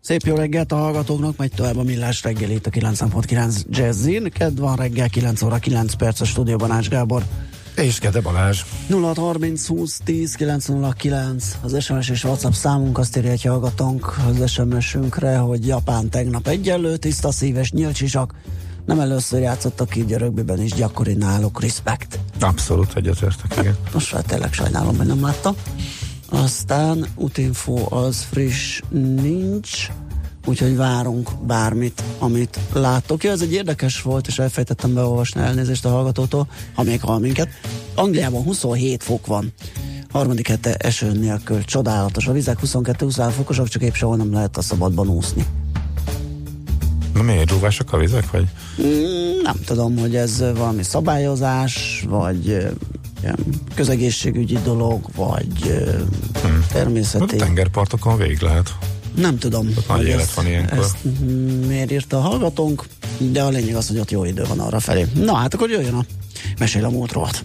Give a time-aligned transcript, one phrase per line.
[0.00, 4.30] Szép jó reggelt a hallgatóknak, megy tovább a millás reggel itt a 9.9 Jazzin.
[4.30, 7.22] Kedd van reggel 9 óra 9 perc a stúdióban Ács Gábor.
[7.76, 8.62] És Kede Balázs.
[8.88, 15.36] 0630 20 10 909 az SMS és WhatsApp számunk azt írja egy hallgatónk az SMS-ünkre,
[15.36, 18.34] hogy Japán tegnap egyenlő, tiszta szíves, nyílcsisak.
[18.86, 22.18] Nem először játszottak ki rögbiben is, gyakori náluk, respect.
[22.40, 23.76] Abszolút egyetértek, igen.
[23.92, 25.54] Most már tényleg sajnálom, hogy nem láttam.
[26.30, 28.80] Aztán útinfo az friss
[29.22, 29.88] nincs,
[30.46, 33.24] úgyhogy várunk bármit, amit láttok.
[33.24, 37.48] Ja, ez egy érdekes volt, és elfejtettem beolvasni elnézést a hallgatótól, ha még hall minket.
[37.94, 39.52] Angliában 27 fok van.
[40.10, 41.64] Harmadik hete eső nélkül.
[41.64, 42.26] Csodálatos.
[42.26, 45.46] A vizek 22-23 fokosak, csak épp sehol nem lehet a szabadban úszni.
[47.14, 48.46] Na miért dúvásak a vizek, vagy?
[48.82, 52.66] Mm, nem tudom, hogy ez valami szabályozás, vagy
[53.74, 55.82] közegészségügyi dolog, vagy
[56.42, 56.64] hmm.
[56.72, 57.34] természeti.
[57.34, 58.74] A tengerpartokon végig lehet.
[59.16, 59.72] Nem tudom.
[59.78, 60.78] Ott nagy élet ezt, van ilyenkor.
[60.78, 60.96] Ezt
[61.66, 62.86] miért írta a hallgatónk,
[63.18, 65.06] de a lényeg az, hogy ott jó idő van arra felé.
[65.14, 66.04] Na hát akkor jöjjön a
[66.58, 67.44] mesél a múlt rovat.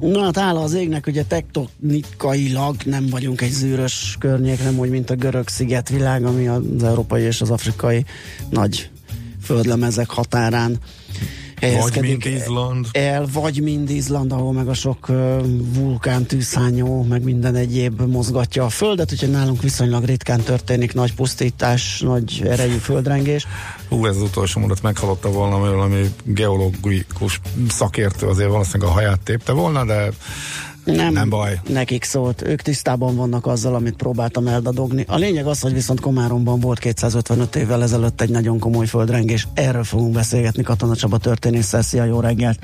[0.00, 5.10] Na hát áll az égnek, ugye tektonikailag nem vagyunk egy zűrös környék, nem úgy, mint
[5.10, 8.04] a görög szigetvilág, ami az európai és az afrikai
[8.50, 8.90] nagy
[9.42, 10.78] földlemezek határán
[11.60, 12.86] vagy mint Izland.
[12.92, 15.06] El, vagy mint Izland, ahol meg a sok
[15.74, 22.00] vulkán, tűzhányó, meg minden egyéb mozgatja a földet, úgyhogy nálunk viszonylag ritkán történik nagy pusztítás,
[22.00, 23.46] nagy erejű földrengés.
[23.88, 29.20] Hú, ez az utolsó mondat meghalotta volna, mert valami geológikus szakértő azért valószínűleg a haját
[29.20, 30.08] tépte volna, de
[30.96, 31.60] nem, nem baj.
[31.68, 35.04] Nekik szólt, ők tisztában vannak azzal, amit próbáltam eldadogni.
[35.08, 39.48] A lényeg az, hogy viszont Komáromban volt 255 évvel ezelőtt egy nagyon komoly földrengés.
[39.54, 41.82] Erről fogunk beszélgetni Katona Csaba történésszel.
[41.82, 42.58] Szia, jó reggelt!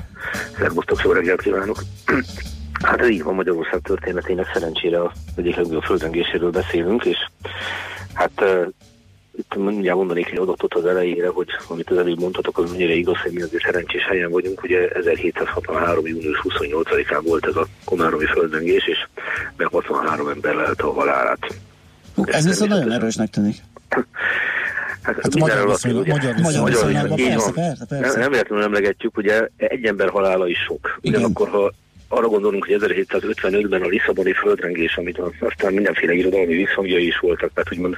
[0.57, 1.83] Szervusztok, jó reggelt kívánok!
[2.81, 7.17] Hát ez így van Magyarország történetének szerencsére a egyik legnagyobb földrengéséről beszélünk, és
[8.13, 8.43] hát
[9.37, 13.17] itt mindjárt mondanék egy adatot az elejére, hogy amit az előbb mondhatok, az mennyire igaz,
[13.23, 14.63] hogy mi azért szerencsés helyen vagyunk.
[14.63, 16.07] Ugye 1763.
[16.07, 19.07] június 28-án volt ez a komáromi földrengés, és
[19.57, 21.47] meg 63 ember lelte a halálát.
[22.25, 23.55] Ez viszont nagyon erősnek tűnik.
[25.01, 28.07] Hát, hát magyar viszonylag, magyar viszonylag, persze, persze, persze.
[28.07, 30.99] Nem, nem véletlenül emlegetjük, ugye egy ember halála is sok.
[31.01, 31.71] Ugyanakkor, ha
[32.07, 37.71] arra gondolunk, hogy 1755-ben a Lisszaboni földrengés, amit aztán mindenféle irodalmi visszhangjai is voltak, tehát
[37.71, 37.97] úgymond,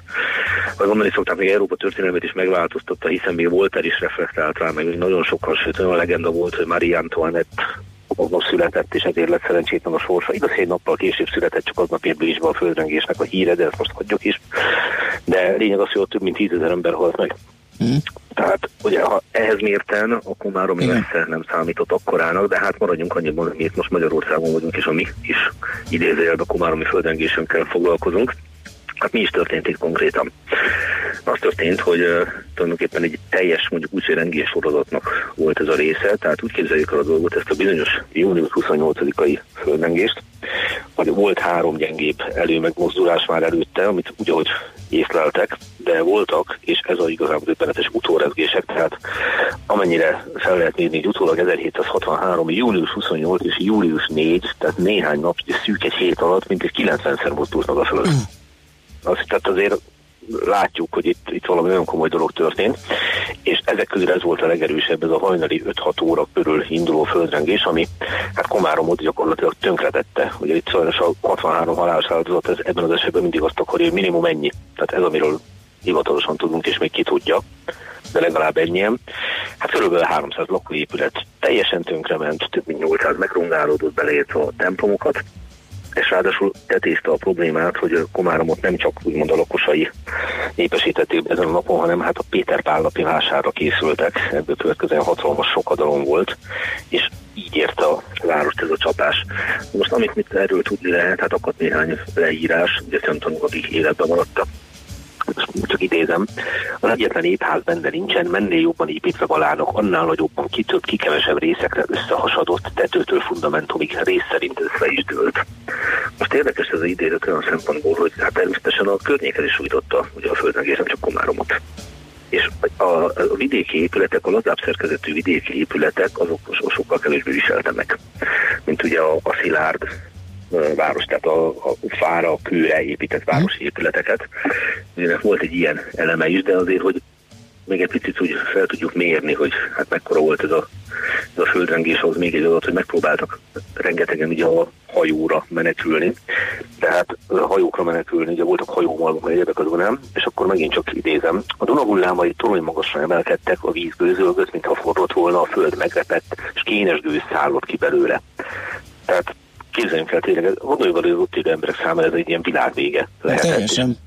[0.78, 4.98] az mondani szokták, még Európa történelmét is megváltoztatta, hiszen még Voltaire is reflektált rá, meg
[4.98, 7.82] nagyon sokan, sőt olyan legenda volt, hogy Marie Antoinette
[8.16, 10.34] aznap született, és ezért lett szerencsétlen a sorsa.
[10.34, 13.78] Igaz, egy nappal később született, csak aznap ért Bécsbe a földrengésnek a híre, de ezt
[13.78, 14.42] most hagyjuk is.
[15.26, 17.36] De lényeg az, hogy ott több mint tízezer ember halt meg.
[17.84, 17.96] Mm.
[18.34, 23.16] Tehát ugye ha ehhez mérten, akkor már ami messze nem számított akkorának, de hát maradjunk
[23.16, 25.52] annyiban, hogy itt most Magyarországon vagyunk, és a mi is
[25.90, 28.36] idézőjelben komáromi földrengésünkkel foglalkozunk.
[28.96, 30.32] Hát mi is történt itt konkrétan?
[31.24, 35.76] Az történt, hogy uh, tulajdonképpen egy teljes, mondjuk úgy, hogy rengés sorozatnak volt ez a
[35.76, 40.24] része, tehát úgy képzeljük el a dolgot, ezt a bizonyos június 28-ai földrengést,
[40.94, 44.48] hogy volt három gyengébb előmegmozdulás már előtte, amit úgy, ahogy
[44.90, 48.98] észleltek, de voltak, és ez az igazán döbbenetes utórezgések, tehát
[49.66, 52.50] amennyire fel lehet nézni, hogy utólag 1763.
[52.50, 57.36] július 28 és július 4, tehát néhány nap, szűk egy hét alatt, mint egy 90-szer
[57.36, 58.08] mozdult meg a fölött.
[58.08, 58.22] Mm.
[59.04, 59.82] Azt, tehát azért
[60.46, 62.78] látjuk, hogy itt, itt valami nagyon komoly dolog történt,
[63.44, 67.64] és ezek közül ez volt a legerősebb, ez a hajnali 5-6 óra körül induló földrengés,
[67.64, 67.88] ami
[68.34, 70.34] hát Komáromot gyakorlatilag tönkretette.
[70.40, 73.94] Ugye itt sajnos a 63 halálos áldozat, ez ebben az esetben mindig azt akarja, hogy
[73.94, 74.52] minimum ennyi.
[74.76, 75.40] Tehát ez, amiről
[75.84, 77.40] hivatalosan tudunk, és még ki tudja,
[78.12, 79.00] de legalább ennyien.
[79.58, 85.24] Hát körülbelül 300 lakóépület teljesen tönkrement, több mint 800 megrongálódott beleértve a templomokat,
[86.00, 89.90] és ráadásul tetézte a problémát, hogy Komáromot nem csak úgymond a lakosai
[90.56, 95.48] népesítették ezen a napon, hanem hát a Péter Pál napi vásárra készültek, ebből következően hatalmas
[95.48, 96.38] sokadalom volt,
[96.90, 99.26] és így érte a várost ez a csapás.
[99.72, 104.08] Most amit mit erről tudni lehet, hát akadt néhány leírás, ugye nem tanulok, akik életben
[104.08, 104.48] maradtak
[105.68, 106.26] csak idézem,
[106.80, 111.40] az egyetlen épház benne nincsen, mennél jobban építve valának, annál nagyobban ki több, ki kevesebb
[111.40, 115.46] részekre összehasadott, tetőtől fundamentumig rész szerint össze is dőlt.
[116.18, 120.30] Most érdekes ez az idézet olyan szempontból, hogy hát természetesen a környéket is sújtotta, ugye
[120.30, 121.62] a földrengés, nem csak Komáromot
[122.30, 127.98] és a, a vidéki épületek, a lazább szerkezetű vidéki épületek, azok sokkal kevésbé viseltenek,
[128.64, 129.88] mint ugye a, a szilárd
[130.76, 134.28] város, tehát a, a fára, a kőre épített városi épületeket.
[134.94, 137.02] Ugye volt egy ilyen eleme is, de azért, hogy
[137.68, 140.68] még egy picit úgy fel tudjuk mérni, hogy hát mekkora volt ez a,
[141.36, 143.40] ez a földrengés, ahhoz még egy adat, hogy megpróbáltak
[143.74, 146.14] rengetegen ugye a hajóra menekülni,
[146.80, 151.44] tehát a hajókra menekülni, ugye voltak hajómalmok egyebek azon nem, és akkor megint csak idézem.
[151.58, 156.62] A Dunahullámai torony magasra emelkedtek, a víz gőzölgött, mintha forrott volna, a föld megrepett, és
[156.62, 158.22] kénes gőz szállott ki belőle.
[159.06, 159.36] Tehát
[159.78, 163.42] képzeljünk fel tényleg, gondoljuk hogy az ott élő emberek számára ez egy ilyen világvége lehet.
[163.42, 163.98] Teljesen.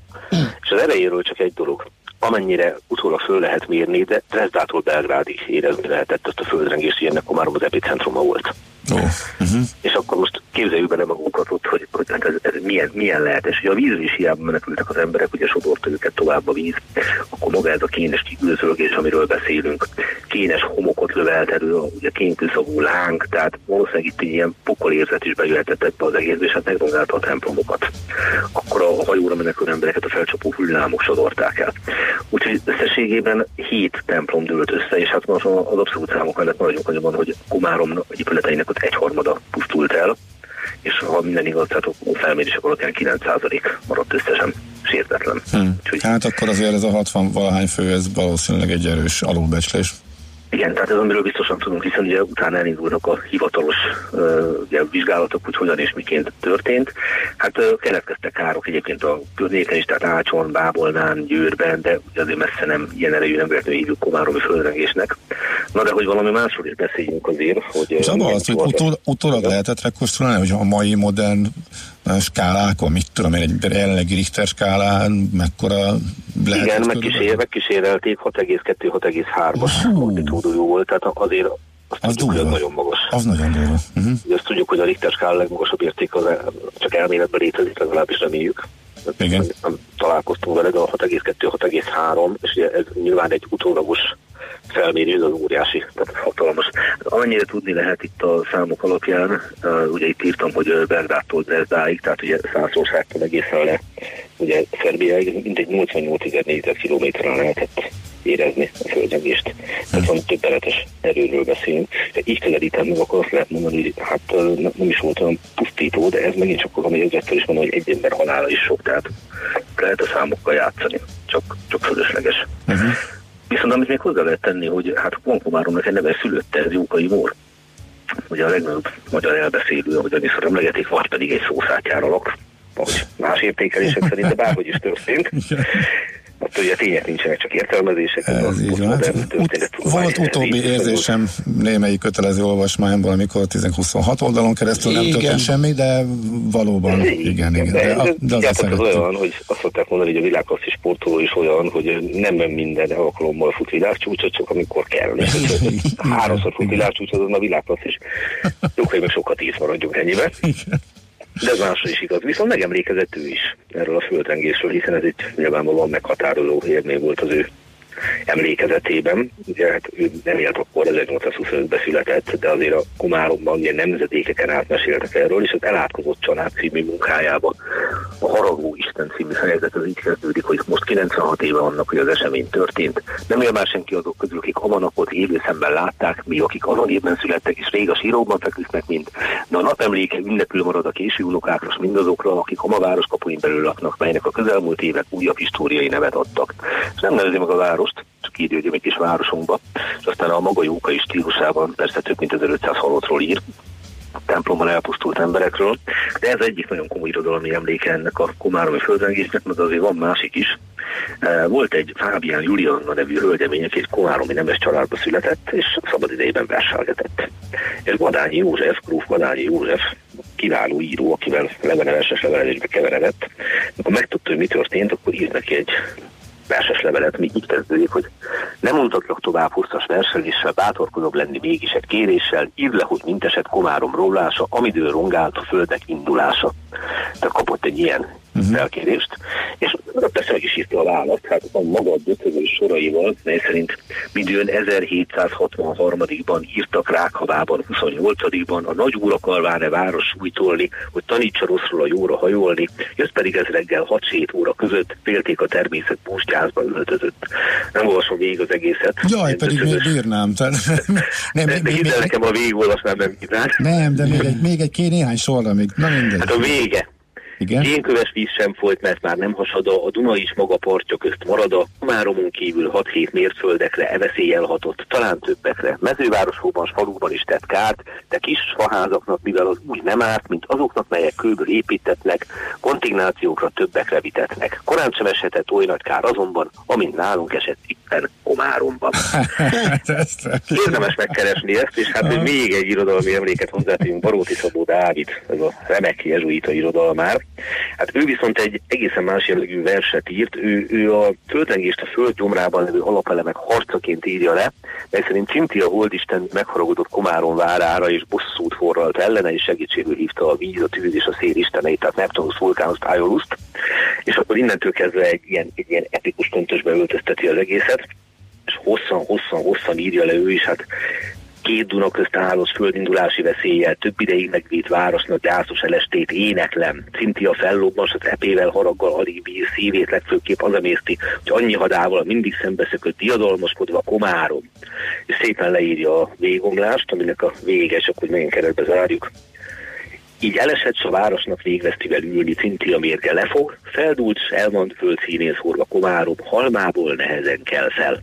[0.61, 1.85] És az elejéről csak egy dolog.
[2.19, 7.23] Amennyire utólag föl lehet mérni, de Dresdától Belgrádig érezni lehetett azt a földrengést, hogy ennek
[7.23, 8.53] Komárom az epicentruma volt.
[8.95, 9.61] Uh-huh.
[9.81, 13.45] És akkor most képzeljük bele magunkat ott, hogy, hogy hát ez, ez milyen, milyen lehet.
[13.45, 16.75] És ugye a vízről is hiába menekültek az emberek, ugye sodorta őket tovább a víz,
[17.29, 19.87] akkor maga ez a kénes kigőzölgés, amiről beszélünk,
[20.27, 26.05] kénes homokot lövelt elő, ugye kénkőszagú láng, tehát valószínűleg itt ilyen pokolérzet is bejöhetett ebbe
[26.05, 27.89] az egészbe, és hát megdongálta a templomokat.
[28.51, 31.73] Akkor a hajóra menekülő embereket a felcsapó hullámok sodorták el.
[32.29, 37.13] Úgyhogy összességében hét templom dőlt össze, és hát az, az abszolút számok mellett nagyon annyiban,
[37.13, 40.15] hogy Komárom épületeinek ott egyharmada pusztult el,
[40.81, 45.41] és ha minden igaz, tehát a felmérések alapján 9% maradt összesen sértetlen.
[45.51, 45.79] Hmm.
[45.83, 46.01] Úgyhogy...
[46.01, 49.93] Hát akkor azért ez a 60 valahány fő, ez valószínűleg egy erős alulbecslés.
[50.51, 53.75] Igen, tehát ez amiről biztosan tudunk, hiszen ugye utána elindulnak a hivatalos
[54.11, 54.21] uh,
[54.67, 56.93] ugye, vizsgálatok, hogy hogyan és miként történt.
[57.37, 62.65] Hát uh, keletkeztek károk egyébként a környéken is, tehát Ácson, Bábolnán, Győrben, de azért messze
[62.65, 65.17] nem ilyen erejű, nem véletlenül hívjuk Komáromi földrengésnek.
[65.73, 67.91] Na de hogy valami másról is beszéljünk azért, hogy...
[67.91, 71.47] És abban az, hogy utól, utólag lehetett rekonstruálni, hogy a mai modern
[72.19, 75.97] skálákon, mit tudom én, egy jelenlegi Richter skálán mekkora
[76.45, 76.65] lehet?
[76.65, 81.47] Igen, megkísér, megkísérelték 6,2-6,3-as magnitúdójú volt, tehát azért
[81.87, 82.99] azt az tudjuk, hogy az nagyon magas.
[83.09, 83.75] Az nagyon durva.
[83.95, 84.13] Uh-huh.
[84.33, 86.23] Azt tudjuk, hogy a Richter skála legmagasabb érték az
[86.77, 88.67] csak elméletben létezik, legalábbis reméljük.
[89.17, 89.45] Igen.
[89.61, 93.99] Nem találkoztunk vele, de a 6,2-6,3, és ugye ez nyilván egy utólagos
[94.67, 96.69] felmérő, az óriási, tehát hatalmas.
[96.99, 99.41] Amennyire tudni lehet itt a számok alapján,
[99.91, 103.79] ugye itt írtam, hogy Belgrádtól Dresdáig, tehát ugye Szászországtól egészen le,
[104.37, 107.91] ugye Szerbiáig mintegy 88 ezer négyzetkilométeren lehetett
[108.23, 109.53] érezni a földrengést.
[109.89, 111.89] Tehát van többeletes erőről beszélünk.
[112.13, 114.33] De így közelítem meg, akkor azt lehet mondani, hogy hát
[114.77, 117.89] nem is volt olyan pusztító, de ez megint csak valami ezekkel is mondom, hogy egy
[117.89, 119.09] ember halála is sok, tehát
[119.75, 122.47] lehet a számokkal játszani, csak, csak fölösleges.
[122.67, 122.91] Uh-huh.
[123.51, 127.33] Viszont amit még hozzá lehet tenni, hogy hát Konkomáromnak egy neve szülötte, ez Jókai Mór.
[128.27, 132.37] Ugye a legnagyobb magyar elbeszélő, ahogy annyiszor emlegetik, vagy pedig egy szószátjára lak,
[132.75, 135.29] vagy más értékelések szerint, de bárhogy is történt.
[136.43, 138.27] Ott ugye tények nincsenek, csak értelmezések.
[138.27, 138.89] Ez így van.
[138.89, 145.03] Hát, ut- volt utóbbi érzésem némelyik kötelező olvasmányból, amikor 10-26 oldalon keresztül igen.
[145.03, 146.05] nem történt semmi, de
[146.51, 147.55] valóban igen, igen.
[147.55, 147.71] igen.
[147.71, 151.19] De, de, de, de az, az olyan, hogy azt szokták mondani, hogy a világklasszis sportoló
[151.19, 155.15] is olyan, hogy nem minden alkalommal fut világcsúcsot, csak amikor kell.
[156.17, 157.97] háromszor fut világcsúcsot, az a világklasszis.
[158.75, 160.31] Jó, hogy meg sokat íz maradjunk ennyibe.
[161.39, 162.21] De ez másra is igaz.
[162.23, 167.29] Viszont megemlékezett ő is erről a földrengésről, hiszen ez egy nyilvánvalóan meghatározó élmény volt az
[167.29, 167.47] ő
[168.25, 169.31] emlékezetében.
[169.45, 175.15] Ugye hát ő nem élt akkor 1825-ben született, de azért a Komáromban ugye nemzedékeken átmeséltek
[175.15, 177.55] erről, és az Elátkozott Család című munkájában
[178.19, 182.07] a Haragó Isten című fejezet az így kezdődik, hogy most 96 éve annak, hogy az
[182.07, 183.03] esemény történt.
[183.27, 186.89] Nem él már senki azok közül, akik a napot élő szemben látták, mi, akik azon
[186.89, 189.11] évben születtek, és rég a síróban feküdnek, mint
[189.47, 193.61] de a napemléke ünnepül marad a késő unokákra, mindazokra, akik a ma város kapuin belül
[193.61, 196.53] laknak, melynek a közelmúlt évek újabb históriai nevet adtak.
[196.95, 197.90] És nem nevezi meg a várost,
[198.37, 199.59] írja, hogy egy kis városunkba,
[199.99, 203.41] és aztán a maga jókai stílusában persze több mint 1500 halottról ír,
[204.25, 205.77] templomban elpusztult emberekről,
[206.19, 210.35] de ez egyik nagyon komoly irodalmi emléke ennek a komáromi földrengésnek, mert azért van másik
[210.35, 210.59] is.
[211.19, 216.11] E, volt egy Fábián Julianna nevű hölgyemény, aki egy komáromi nemes családba született, és szabad
[216.11, 217.29] idejében verselgetett.
[217.83, 219.81] És Badányi József, Gróf Badányi József,
[220.35, 223.29] kiváló író, akivel leveneveses levelezésbe keveredett,
[223.73, 225.69] amikor megtudta, hogy mi történt, akkor írt neki egy
[226.51, 228.09] verses levelet, mi így kezdődik, hogy
[228.59, 233.95] nem mondhatlak tovább hosszas verseléssel, bátorkodok lenni mégis egy kéréssel, írd le, hogy minteset komárom
[233.95, 236.51] rólása, amidől rongált a földek indulása.
[237.19, 238.07] Tehát kapott egy ilyen
[238.41, 238.57] uh-huh.
[238.57, 239.17] felkérést,
[239.57, 239.75] és
[240.11, 243.77] persze meg is írta a választ, hát a maga döcögő soraival, mely szerint
[244.13, 252.17] midőn 1763-ban írtak Rákhavában, 28-ban a nagy úrakalváne város sújtolni, hogy tanítsa rosszról a jóra
[252.17, 257.27] hajolni, jött pedig ez reggel 6-7 óra között, félték a természet bústyázba öltözött.
[257.73, 258.99] Nem olvasom végig az egészet.
[259.07, 259.83] Jaj, pedig döcögös...
[259.83, 260.33] még bírnám.
[260.33, 260.53] Tehát,
[261.31, 263.47] nem, de, de nekem a végig olvasnám nem bírnám.
[263.57, 265.69] Nem, de még egy, még egy ké néhány sorra még.
[265.75, 266.19] Na mindegy.
[266.19, 266.89] Hát a vége.
[267.41, 267.61] Igen?
[267.61, 271.53] Génköves víz sem folyt, mert már nem hasada, a Duna is maga partja közt marad,
[271.53, 275.77] a Komáromon kívül 6-7 mérföldekre eveszéllyel hatott, talán többekre.
[275.79, 280.85] Mezővárosóban, faluban is tett kárt, de kis faházaknak, mivel az úgy nem árt, mint azoknak,
[280.89, 282.25] melyek kőből építetnek,
[282.59, 284.61] kontignációkra többekre vitetnek.
[284.63, 287.57] Korán sem eshetett oly nagy kár azonban, amint nálunk esett
[287.91, 288.91] éppen Komáromban.
[290.65, 295.39] Érdemes megkeresni ezt, és hát hogy még egy irodalmi emléket hozzátegyünk Baróti Szabó Dávid, ez
[295.39, 297.21] a remek jezsuita irodalmár,
[297.77, 302.63] Hát ő viszont egy egészen más jellegű verset írt, ő, ő a földrengést a földgyomrában
[302.63, 304.51] levő alapelemek harcaként írja le,
[304.89, 310.35] mely szerint Cintia Holdisten megharagudott Komáron várára és bosszút forralt ellene, és segítségül hívta a
[310.35, 313.37] víz, a tűz és a szél isteneit, tehát Neptunus, Vulkánus, Aioluszt,
[314.03, 317.87] és akkor innentől kezdve egy ilyen, egy ilyen epikus töntösbe öltözteti az egészet,
[318.45, 320.65] és hosszan-hosszan-hosszan írja le ő is, hát
[321.41, 326.83] két Duna közt álló földindulási veszéllyel, több ideig megvédt városnak gyászos elestét éneklem.
[327.23, 332.33] a fellobban, az epével, haraggal alig bír, szívét legfőképp az emészti, hogy annyi hadával mindig
[332.41, 334.49] szembeszökött diadalmaskodva komárom.
[335.05, 339.11] És szépen leírja a végomlást, aminek a vége, csak hogy megint keretbe zárjuk.
[340.23, 346.93] Így elesett a városnak végvesztivel ülni, Cintia mérge lefog, feldult, elmond földszínén szórva komárom, halmából
[346.95, 348.01] nehezen kell fel.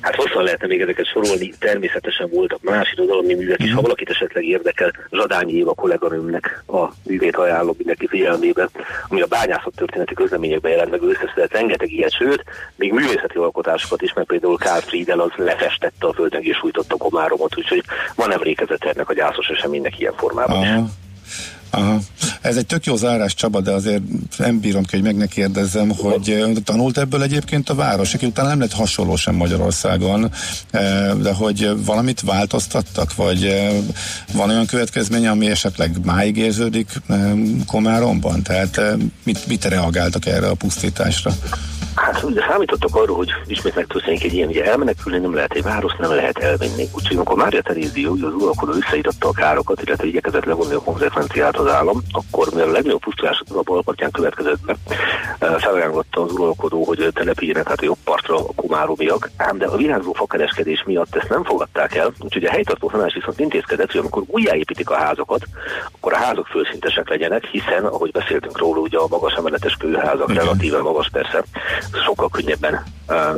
[0.00, 3.82] Hát hosszan lehetne még ezeket sorolni, természetesen voltak más irodalmi művek is, ha mhm.
[3.82, 8.68] valakit esetleg érdekel, Zsadányi Éva kolléganőmnek a művét ajánlom mindenki figyelmébe,
[9.08, 12.44] ami a bányászat történeti közleményekben jelent meg összeszedett rengeteg ilyet, sőt,
[12.76, 17.58] még művészeti alkotásokat is, mert például Karl Friedel az lefestette a földön és sújtotta Komáromot,
[17.58, 17.82] úgyhogy
[18.14, 20.68] van emlékezet ennek a gyászos eseménynek ilyen formában is.
[20.68, 20.86] Aha.
[22.40, 24.02] Ez egy tök jó zárás, Csaba, de azért
[24.36, 28.48] nem bírom ki, hogy meg ne kérdezzem, hogy tanult ebből egyébként a város, aki utána
[28.48, 30.32] nem lett hasonló sem Magyarországon,
[31.22, 33.54] de hogy valamit változtattak, vagy
[34.32, 37.00] van olyan következménye, ami esetleg máig érződik
[37.66, 38.42] Komáromban?
[38.42, 38.80] Tehát
[39.22, 41.34] mit, mit reagáltak erre a pusztításra?
[41.94, 45.92] Hát ugye számítottak arra, hogy ismét megtörténik egy ilyen, ugye elmenekülni nem lehet egy város,
[45.98, 46.84] nem lehet elvenni.
[46.94, 51.66] Úgyhogy amikor Mária Terézió, az uralkodó összeíratta a károkat, illetve igyekezett levonni a konzekvenciát az
[51.66, 54.76] állam, akkor mivel a legnagyobb pusztulás a balpartján következett be,
[55.58, 60.12] felajánlotta az uralkodó, hogy települjenek hát a jobb partra a kumáromiak, ám de a virágzó
[60.12, 64.90] fakereskedés miatt ezt nem fogadták el, úgyhogy a helytartó tanács viszont intézkedett, hogy amikor újjáépítik
[64.90, 65.44] a házakat,
[65.92, 70.82] akkor a házak fölszintesek legyenek, hiszen, ahogy beszéltünk róla, ugye a magas emeletes kőházak relatíve
[70.82, 71.44] magas persze,
[72.04, 72.84] sokkal könnyebben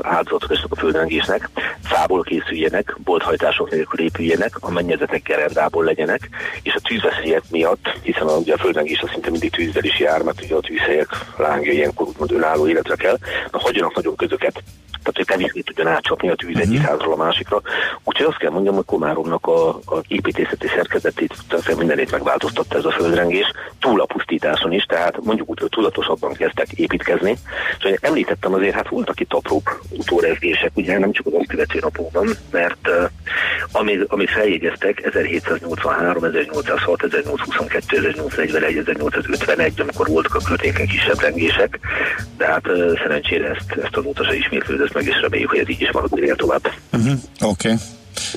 [0.03, 1.49] áldozatot esnek a földrengésnek,
[1.83, 6.29] fából készüljenek, bolthajtások nélkül épüljenek, a mennyezetek gerendából legyenek,
[6.63, 10.23] és a tűzveszélyek miatt, hiszen a, ugye a földrengés az szinte mindig tűzzel is jár,
[10.23, 13.19] mert ugye a tűzhelyek lángja ilyenkor úgymond önálló életre kell,
[13.51, 14.63] na hagyjanak nagyon közöket,
[15.03, 16.89] tehát hogy kevésbé tudjon átcsapni a tűz egyik mhm.
[16.89, 17.61] házról a másikra.
[18.05, 21.35] Úgyhogy azt kell mondjam, hogy Komáromnak a, a építészeti szerkezetét
[21.77, 26.73] mindenét megváltoztatta ez a földrengés, túl a pusztításon is, tehát mondjuk úgy, hogy tudatosabban kezdtek
[26.73, 27.31] építkezni.
[27.79, 31.79] És hogy említettem azért, hát voltak itt apróbb utórezgések, ugye nem csak az azt követő
[31.83, 33.11] napokban, mert uh,
[33.73, 41.79] ami, ami feljegyeztek 1783, 1806, 1822, 1841, 1851, amikor voltak a környéken kisebb rengések,
[42.37, 45.81] de hát uh, szerencsére ezt, ezt azóta se ismétlődött meg, és reméljük, hogy ez így
[45.81, 46.73] is marad minél tovább.
[46.93, 47.13] Uh-huh.
[47.41, 47.69] Oké.
[47.69, 47.75] Okay.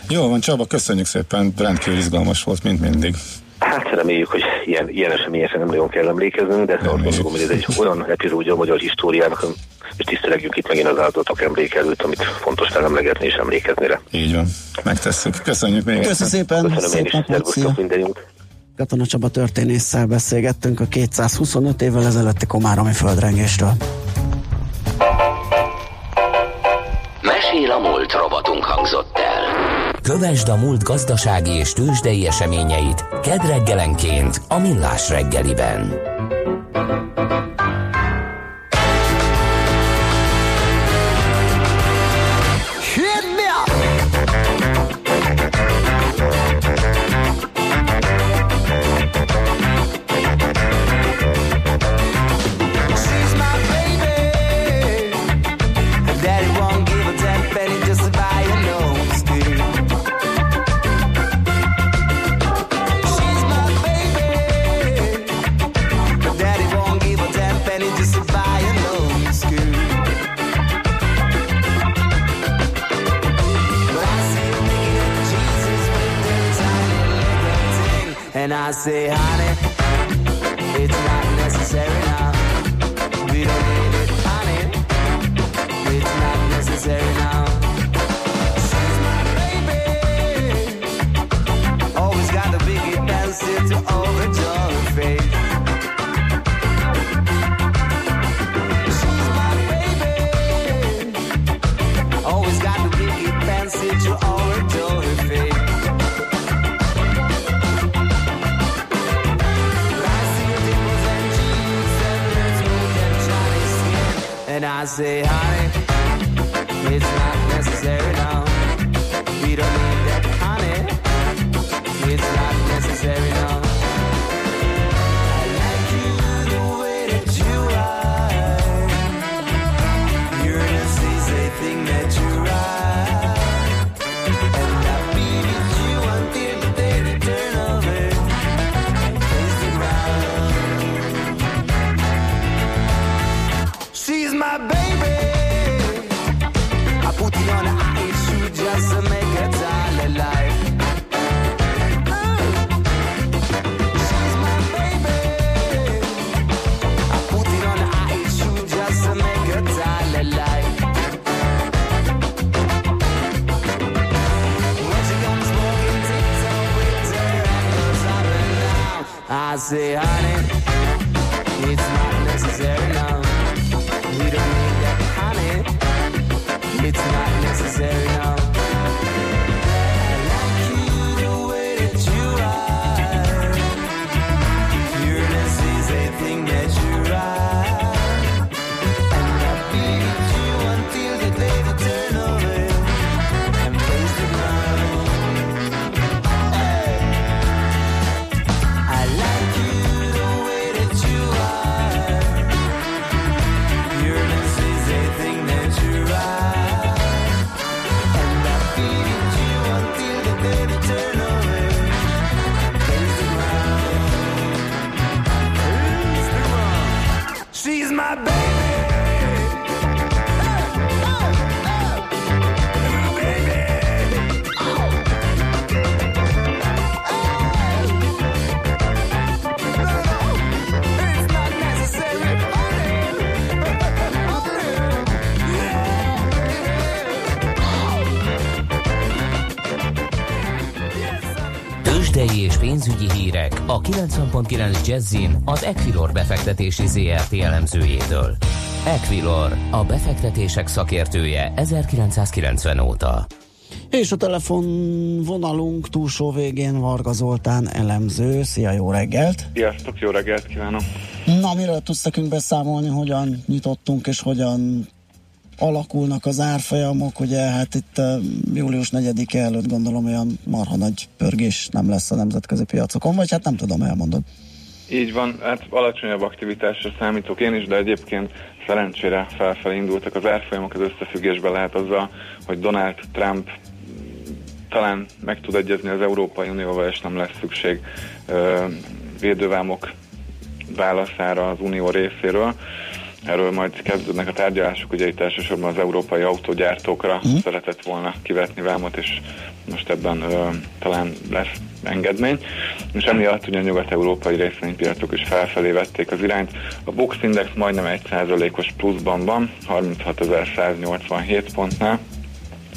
[0.10, 3.16] Jó van, Csaba, köszönjük szépen, rendkívül izgalmas volt, mint mindig.
[3.60, 7.50] Hát reméljük, hogy ilyen, ilyen eseményekre nem nagyon kell emlékeznünk, de azt gondolom, hogy ez
[7.50, 9.46] egy olyan epizódja a magyar históriának,
[9.98, 14.00] és tisztelegjük itt megint az áldozatok emlék előtt, amit fontos felemlegetni és emlékezni rá.
[14.12, 14.46] Így van,
[14.84, 15.42] megtesszük.
[15.44, 18.26] Köszönjük még Köszönöm szépen, Köszönöm szép napot, minden jót.
[18.78, 23.74] Katona Csaba történésszel beszélgettünk a 225 évvel ezelőtti Komáromi földrengésről.
[28.06, 29.92] Múlt robotunk hangzott el.
[30.02, 35.94] Kövesd a múlt gazdasági és tőzsdei eseményeit kedd reggelenként a Millás reggeliben.
[243.68, 248.38] A 90.9 Jazzin az Equilor befektetési ZRT elemzőjétől.
[248.86, 253.28] Equilor, a befektetések szakértője 1990 óta.
[253.90, 254.66] És a telefon
[255.24, 258.44] vonalunk túlsó végén Varga Zoltán elemző.
[258.44, 259.46] Szia, jó reggelt!
[259.54, 260.82] Sziasztok, jó reggelt kívánok!
[261.26, 264.88] Na, miről tudsz nekünk beszámolni, hogyan nyitottunk és hogyan
[265.58, 268.02] alakulnak az árfolyamok, ugye hát itt
[268.54, 273.44] július 4 előtt gondolom olyan marha nagy pörgés nem lesz a nemzetközi piacokon, vagy hát
[273.44, 274.22] nem tudom, elmondod.
[274.90, 278.32] Így van, hát alacsonyabb aktivitásra számítok én is, de egyébként
[278.68, 282.10] szerencsére felfelé indultak az árfolyamok, az összefüggésben lehet azzal,
[282.46, 283.50] hogy Donald Trump
[284.70, 287.80] talán meg tud egyezni az Európai Unióval, és nem lesz szükség
[289.20, 289.92] védővámok
[290.76, 292.56] válaszára az Unió részéről.
[293.26, 297.36] Erről majd kezdődnek a tárgyalások, ugye itt elsősorban az európai autógyártókra mm.
[297.36, 299.22] szeretett volna kivetni vámot, és
[299.70, 301.52] most ebben ö, talán lesz
[301.84, 302.40] engedmény.
[302.94, 306.52] És emiatt ugye a nyugat-európai részvénypiacok is felfelé vették az irányt.
[306.84, 312.00] A Bux Index majdnem 1%-os pluszban van, 36.187 pontnál.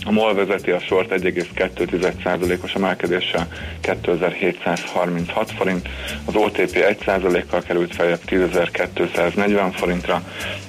[0.08, 3.48] A MOL vezeti a sort 1,2%-os emelkedéssel
[3.80, 5.88] 2736 forint,
[6.24, 10.22] az OTP 1%-kal került feljebb 10.240 forintra,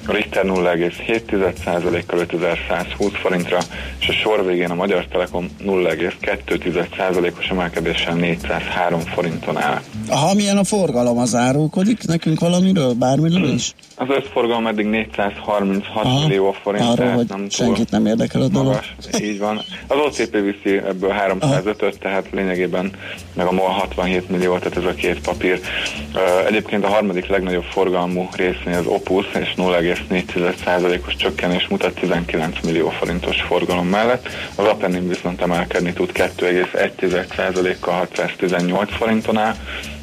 [0.08, 3.60] a Richter 0,7%-kal 5120 forintra,
[4.00, 9.82] és a sor végén a Magyar Telekom 0,2%-os emelkedéssel 403 forinton áll.
[10.10, 13.74] Ha milyen a forgalom, az árulkodik nekünk valamiről, bármiről is?
[13.96, 18.48] Az összforgalom eddig 436 Aha, millió forint, arról, tehát hogy nem senkit nem érdekel a
[18.48, 18.68] dolog.
[18.68, 18.96] Magas.
[19.30, 19.62] Így van.
[19.88, 22.92] Az OTP viszi ebből 305 tehát lényegében
[23.34, 25.62] meg a MOL 67 millió, tehát ez a két papír.
[26.48, 33.42] Egyébként a harmadik legnagyobb forgalmú részén az Opus, és 0,4%-os csökkenés mutat 19 millió forintos
[33.42, 34.28] forgalom mellett.
[34.56, 39.56] Az Apennin viszont emelkedni tud 2,1%-kal 618 forinton áll,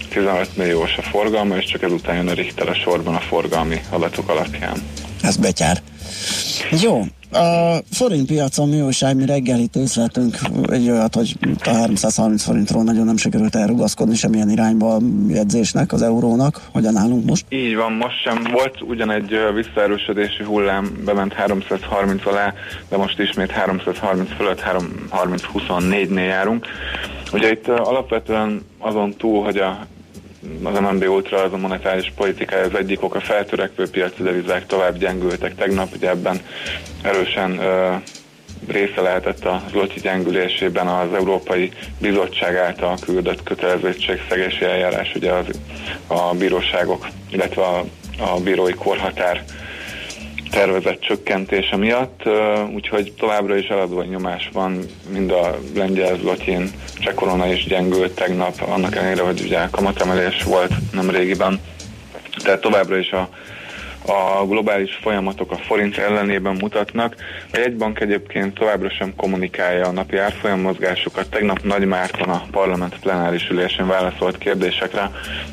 [0.08, 4.28] 15 milliós a forgalma, és csak ezután jön a Richter a sorban a forgalmi adatok
[4.28, 4.82] alapján.
[5.22, 5.82] Ez betyár.
[6.70, 10.38] Jó, a forint piacon mi újság, mi reggelit észleltünk
[10.70, 16.60] egy olyat, hogy a 330 forintról nagyon nem sikerült elrugaszkodni semmilyen irányba jegyzésnek, az eurónak.
[16.72, 17.44] Hogyan állunk most?
[17.48, 22.52] Így van, most sem volt ugyan egy visszaerősödési hullám, bement 330 alá,
[22.88, 24.62] de most ismét 330 fölött
[25.10, 26.66] 330-24-nél járunk.
[27.32, 29.86] Ugye itt alapvetően azon túl, hogy a
[30.62, 35.54] az MNB Ultra, az a monetáris politikája az egyik oka, feltörekvő piaci devizák tovább gyengültek.
[35.54, 36.40] Tegnap ugye ebben
[37.02, 37.60] erősen
[38.68, 45.46] része lehetett a zloty gyengülésében az Európai Bizottság által küldött kötelezettségszegési eljárás, ugye az,
[46.06, 47.84] a bíróságok, illetve a,
[48.18, 49.44] a bírói korhatár
[50.50, 52.22] tervezett csökkentése miatt,
[52.74, 54.78] úgyhogy továbbra is eladó nyomás van,
[55.12, 60.72] mind a lengyel zlotyin, cseh korona is gyengült tegnap, annak ellenére, hogy ugye kamatemelés volt
[60.92, 61.60] nem régiben,
[62.42, 63.28] tehát továbbra is a
[64.06, 67.14] a globális folyamatok a forint ellenében mutatnak.
[67.52, 71.30] A jegybank egyébként továbbra sem kommunikálja a napi árfolyam mozgásokat.
[71.30, 75.10] Tegnap Nagy Márton a parlament plenáris ülésén válaszolt kérdésekre,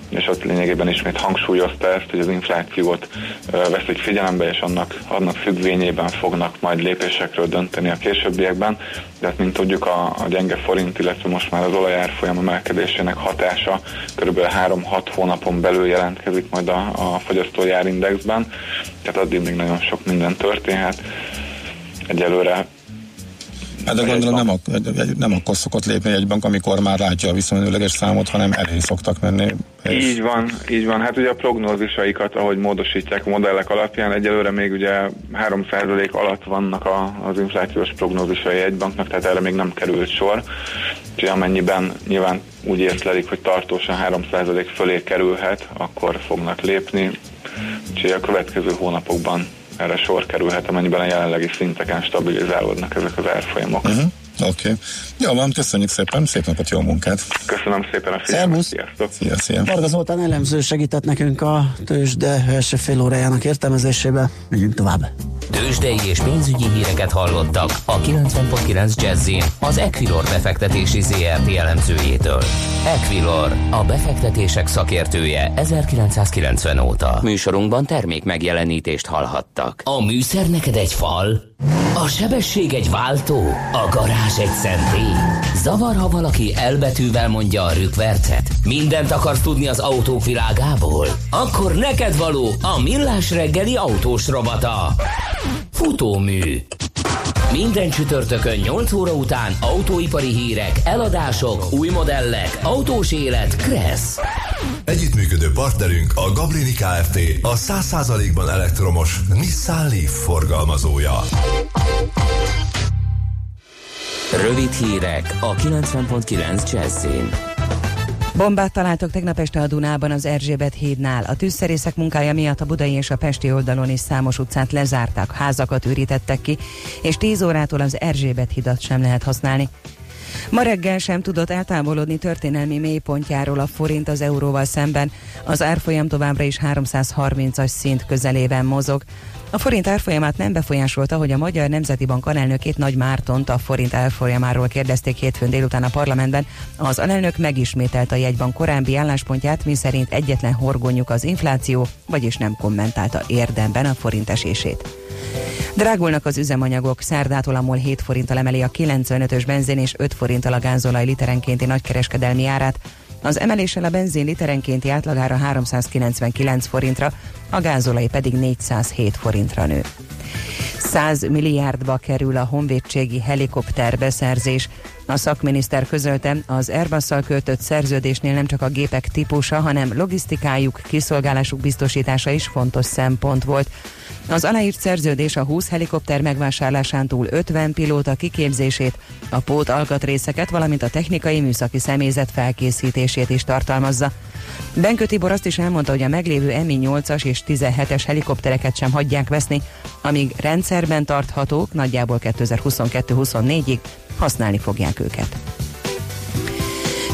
[0.09, 3.07] és ott lényegében ismét hangsúlyozta ezt, hogy az inflációt
[3.51, 8.77] veszik figyelembe, és annak, annak függvényében fognak majd lépésekről dönteni a későbbiekben.
[9.23, 13.79] De hát, mint tudjuk, a, a gyenge forint, illetve most már az olajárfolyam emelkedésének hatása
[14.15, 14.39] kb.
[14.39, 18.51] 3-6 hónapon belül jelentkezik majd a, a fogyasztói árindexben
[19.01, 21.01] tehát addig még nagyon sok minden történhet.
[22.07, 22.65] Egyelőre
[23.85, 27.33] Hát de gondolom nem, ak- nem akkor szokott lépni egy bank, amikor már látja a
[27.33, 29.55] viszonylag számot, hanem elé szoktak menni.
[29.83, 30.03] És...
[30.03, 31.01] Így van, így van.
[31.01, 36.85] Hát ugye a prognózisaikat, ahogy módosítják a modellek alapján, egyelőre még ugye 3% alatt vannak
[36.85, 40.43] a, az inflációs prognózisai egy banknak, tehát erre még nem került sor.
[41.13, 43.97] Úgyhogy amennyiben nyilván úgy észlelik, hogy tartósan
[44.31, 47.11] 3% fölé kerülhet, akkor fognak lépni.
[47.91, 53.83] Úgyhogy a következő hónapokban erre sor kerülhet, amennyiben a jelenlegi szinteken stabilizálódnak ezek az árfolyamok.
[53.83, 54.11] Uh-huh.
[54.39, 54.49] Oké.
[54.49, 54.73] Okay.
[55.17, 57.21] Jó van, köszönjük szépen, szép napot, jó munkát!
[57.45, 59.11] Köszönöm szépen a figyelmet, sziasztok!
[59.11, 59.63] Szia, szia!
[59.63, 64.29] Varga Zoltán elemző segített nekünk a tőzsde első fél órájának értelmezésébe.
[64.49, 65.09] Megyünk tovább.
[65.51, 72.43] Tőzsdei és pénzügyi híreket hallottak a 90.9 jazz az Equilor befektetési ZRT elemzőjétől.
[72.85, 77.19] Equilor, a befektetések szakértője 1990 óta.
[77.21, 79.81] Műsorunkban termék megjelenítést hallhattak.
[79.85, 81.52] A műszer neked egy fal?
[81.93, 83.43] A sebesség egy váltó?
[83.71, 85.13] A garázs egy szentély?
[85.55, 88.49] Zavar, ha valaki elbetűvel mondja a rükvercet?
[88.63, 91.07] Mindent akarsz tudni az autók világából?
[91.29, 94.95] Akkor neked való a millás reggeli autós robata.
[95.71, 96.61] Futómű.
[97.53, 104.19] Minden csütörtökön 8 óra után autóipari hírek, eladások, új modellek, autós élet, Kressz.
[104.85, 107.19] Együttműködő partnerünk a Gablini Kft.
[107.41, 111.19] A 100%-ban elektromos Nissan Leaf forgalmazója.
[114.41, 117.52] Rövid hírek a 90.9 Jazzin.
[118.35, 121.23] Bombát találtak tegnap este a Dunában az Erzsébet hídnál.
[121.23, 125.85] A tűzszerészek munkája miatt a budai és a pesti oldalon is számos utcát lezártak, házakat
[125.85, 126.57] ürítettek ki,
[127.01, 129.69] és 10 órától az Erzsébet hidat sem lehet használni.
[130.49, 135.11] Ma reggel sem tudott eltávolodni történelmi mélypontjáról a forint az euróval szemben.
[135.45, 139.03] Az árfolyam továbbra is 330-as szint közelében mozog.
[139.53, 143.93] A forint árfolyamát nem befolyásolta, hogy a Magyar Nemzeti Bank alelnökét Nagy Mártont a forint
[143.93, 146.45] árfolyamáról kérdezték hétfőn délután a parlamentben.
[146.75, 153.21] Az alelnök megismételt a jegybank korábbi álláspontját, miszerint egyetlen horgonyuk az infláció, vagyis nem kommentálta
[153.27, 154.87] érdemben a forint esését.
[155.75, 160.53] Drágulnak az üzemanyagok, szerdától a MOL 7 forinttal emeli a 95-ös benzin és 5 forinttal
[160.53, 162.79] a gázolaj literenkénti nagykereskedelmi árát.
[163.23, 167.11] Az emeléssel a benzin literenkénti átlagára 399 forintra,
[167.49, 169.81] a gázolaj pedig 407 forintra nő.
[170.77, 174.69] 100 milliárdba kerül a honvédségi helikopterbeszerzés.
[175.05, 181.59] A szakminiszter közölte, az airbus költött szerződésnél nem csak a gépek típusa, hanem logisztikájuk, kiszolgálásuk
[181.59, 183.69] biztosítása is fontos szempont volt.
[184.27, 188.97] Az aláírt szerződés a 20 helikopter megvásárlásán túl 50 pilóta kiképzését,
[189.29, 194.11] a pót alkatrészeket, valamint a technikai műszaki személyzet felkészítését is tartalmazza.
[194.73, 199.61] Benkő Tibor azt is elmondta, hogy a meglévő Mi-8-as és 17-es helikoptereket sem hagyják veszni,
[200.01, 203.79] amíg rendszerben tarthatók, nagyjából 2022-24-ig
[204.17, 205.37] használni fogják őket.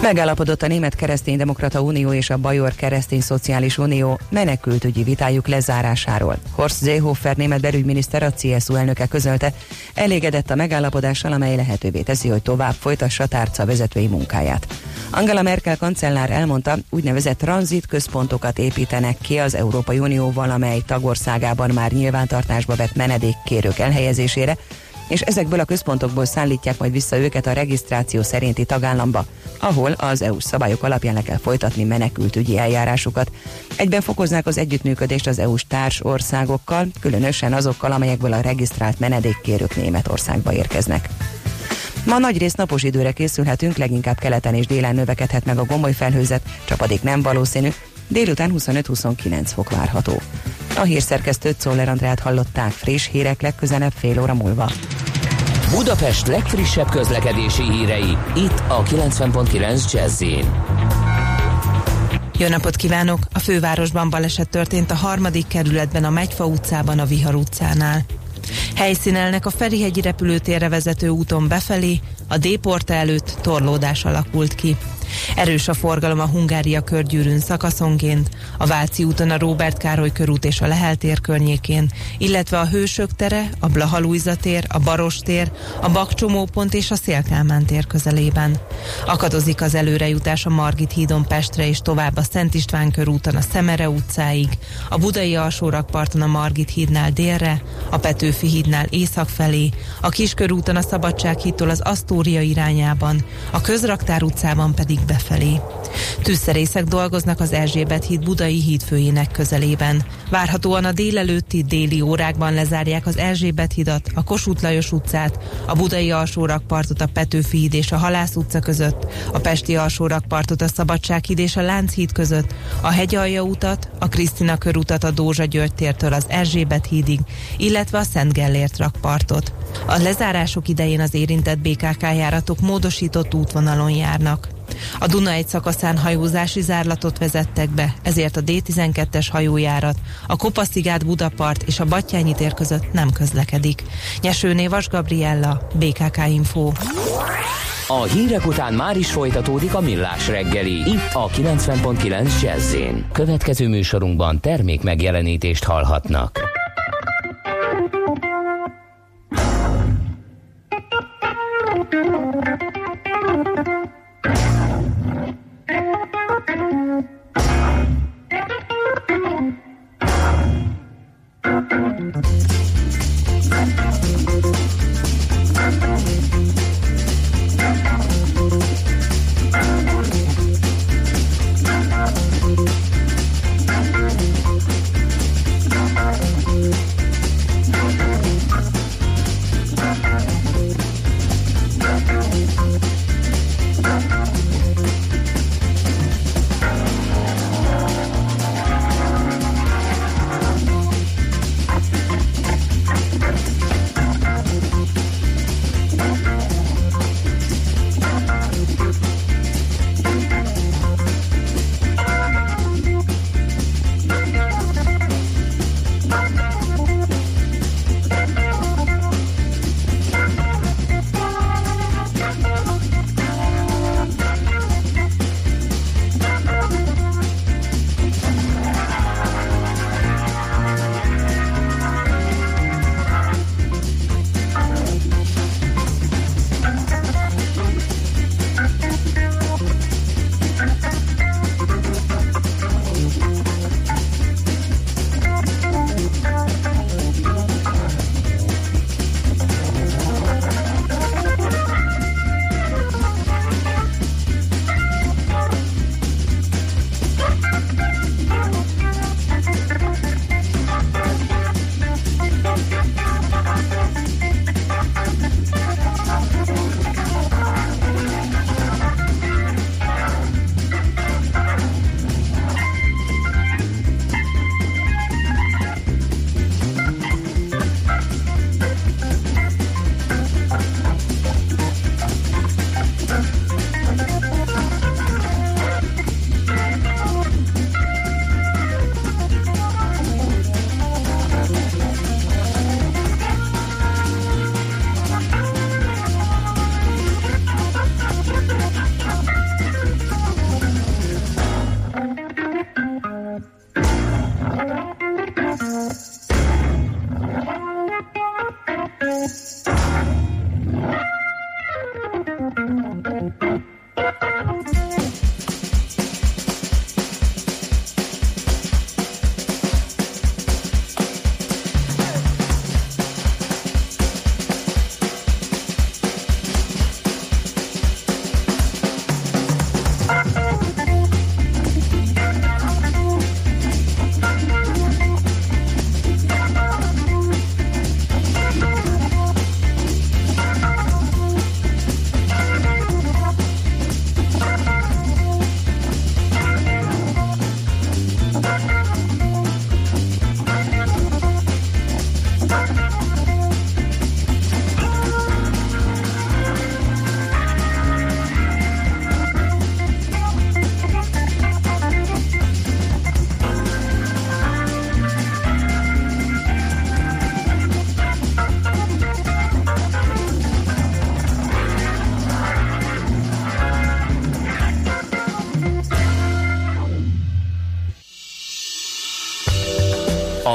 [0.02, 6.38] Megállapodott a Német Kereszténydemokrata Unió és a Bajor Keresztény Szociális Unió menekültügyi vitájuk lezárásáról.
[6.52, 9.54] Horst Seehofer német belügyminiszter a CSU elnöke közölte,
[9.94, 14.68] elégedett a megállapodással, amely lehetővé teszi, hogy tovább folytassa tárca vezetői munkáját.
[15.12, 21.92] Angela Merkel kancellár elmondta, úgynevezett tranzit központokat építenek ki az Európai Unió valamely tagországában már
[21.92, 24.58] nyilvántartásba vett menedékkérők elhelyezésére,
[25.10, 29.26] és ezekből a központokból szállítják majd vissza őket a regisztráció szerinti tagállamba,
[29.60, 33.32] ahol az EU szabályok alapján le kell folytatni menekültügyi eljárásukat.
[33.76, 40.54] Egyben fokoznák az együttműködést az EU-s társ országokkal, különösen azokkal, amelyekből a regisztrált menedékkérők Németországba
[40.54, 41.10] érkeznek.
[42.06, 46.42] Ma nagy rész napos időre készülhetünk, leginkább keleten és délen növekedhet meg a gomoly felhőzet,
[46.66, 47.70] csapadék nem valószínű,
[48.10, 50.22] délután 25-29 fok várható.
[50.76, 54.72] A hírszerkesztőt Czoller Andrát hallották friss hírek legközelebb fél óra múlva.
[55.72, 60.24] Budapest legfrissebb közlekedési hírei, itt a 90.9 jazz
[62.40, 63.20] jó napot kívánok!
[63.34, 68.06] A fővárosban baleset történt a harmadik kerületben a Megyfa utcában a Vihar utcánál.
[68.76, 74.78] Helyszínelnek a Ferihegyi repülőtérre vezető úton befelé, a D-porta előtt torlódás alakult ki.
[75.36, 80.62] Erős a forgalom a Hungária körgyűrűn szakaszonként, a Váci úton a Róbert Károly körút és
[80.62, 85.90] a Lehel tér környékén, illetve a Hősök tere, a Blahalújza tér, a Baros tér, a
[85.90, 88.58] Bakcsomópont és a Szélkálmán tér közelében.
[89.06, 93.90] Akadozik az előrejutás a Margit hídon Pestre és tovább a Szent István körúton a Szemere
[93.90, 94.50] utcáig,
[94.90, 99.70] a Budai alsórakparton a Margit hídnál délre, a Petőfi hídnál észak felé,
[100.02, 101.82] a Kiskörúton a Szabadság hídtól az
[102.20, 105.60] Asztória irányában, a Közraktár utcában pedig befelé.
[106.24, 110.06] Tűzszerészek dolgoznak az Erzsébet híd budai hídfőjének közelében.
[110.30, 116.12] Várhatóan a délelőtti déli órákban lezárják az Erzsébet hidat, a Kossuth Lajos utcát, a budai
[116.12, 121.56] alsórakpartot a Petőfi híd és a Halász utca között, a Pesti alsórakpartot a Szabadsághíd és
[121.56, 126.86] a Lánchíd között, a Hegyalja utat, a Krisztina körutat a Dózsa György tértől az Erzsébet
[126.86, 127.20] hídig,
[127.58, 129.54] illetve a Szent Gellért rakpartot.
[129.86, 134.48] A lezárások idején az érintett BKK járatok módosított útvonalon járnak.
[135.00, 141.64] A Duna egy szakaszán hajózási zárlatot vezettek be, ezért a D12-es hajójárat, a Kopaszigát Budapart
[141.64, 143.84] és a Battyányi tér között nem közlekedik.
[144.22, 146.72] Nyesőné Vas Gabriella, BKK Info.
[147.88, 152.76] A hírek után már is folytatódik a millás reggeli, itt a 90.9 jazz
[153.12, 156.59] Következő műsorunkban termék megjelenítést hallhatnak.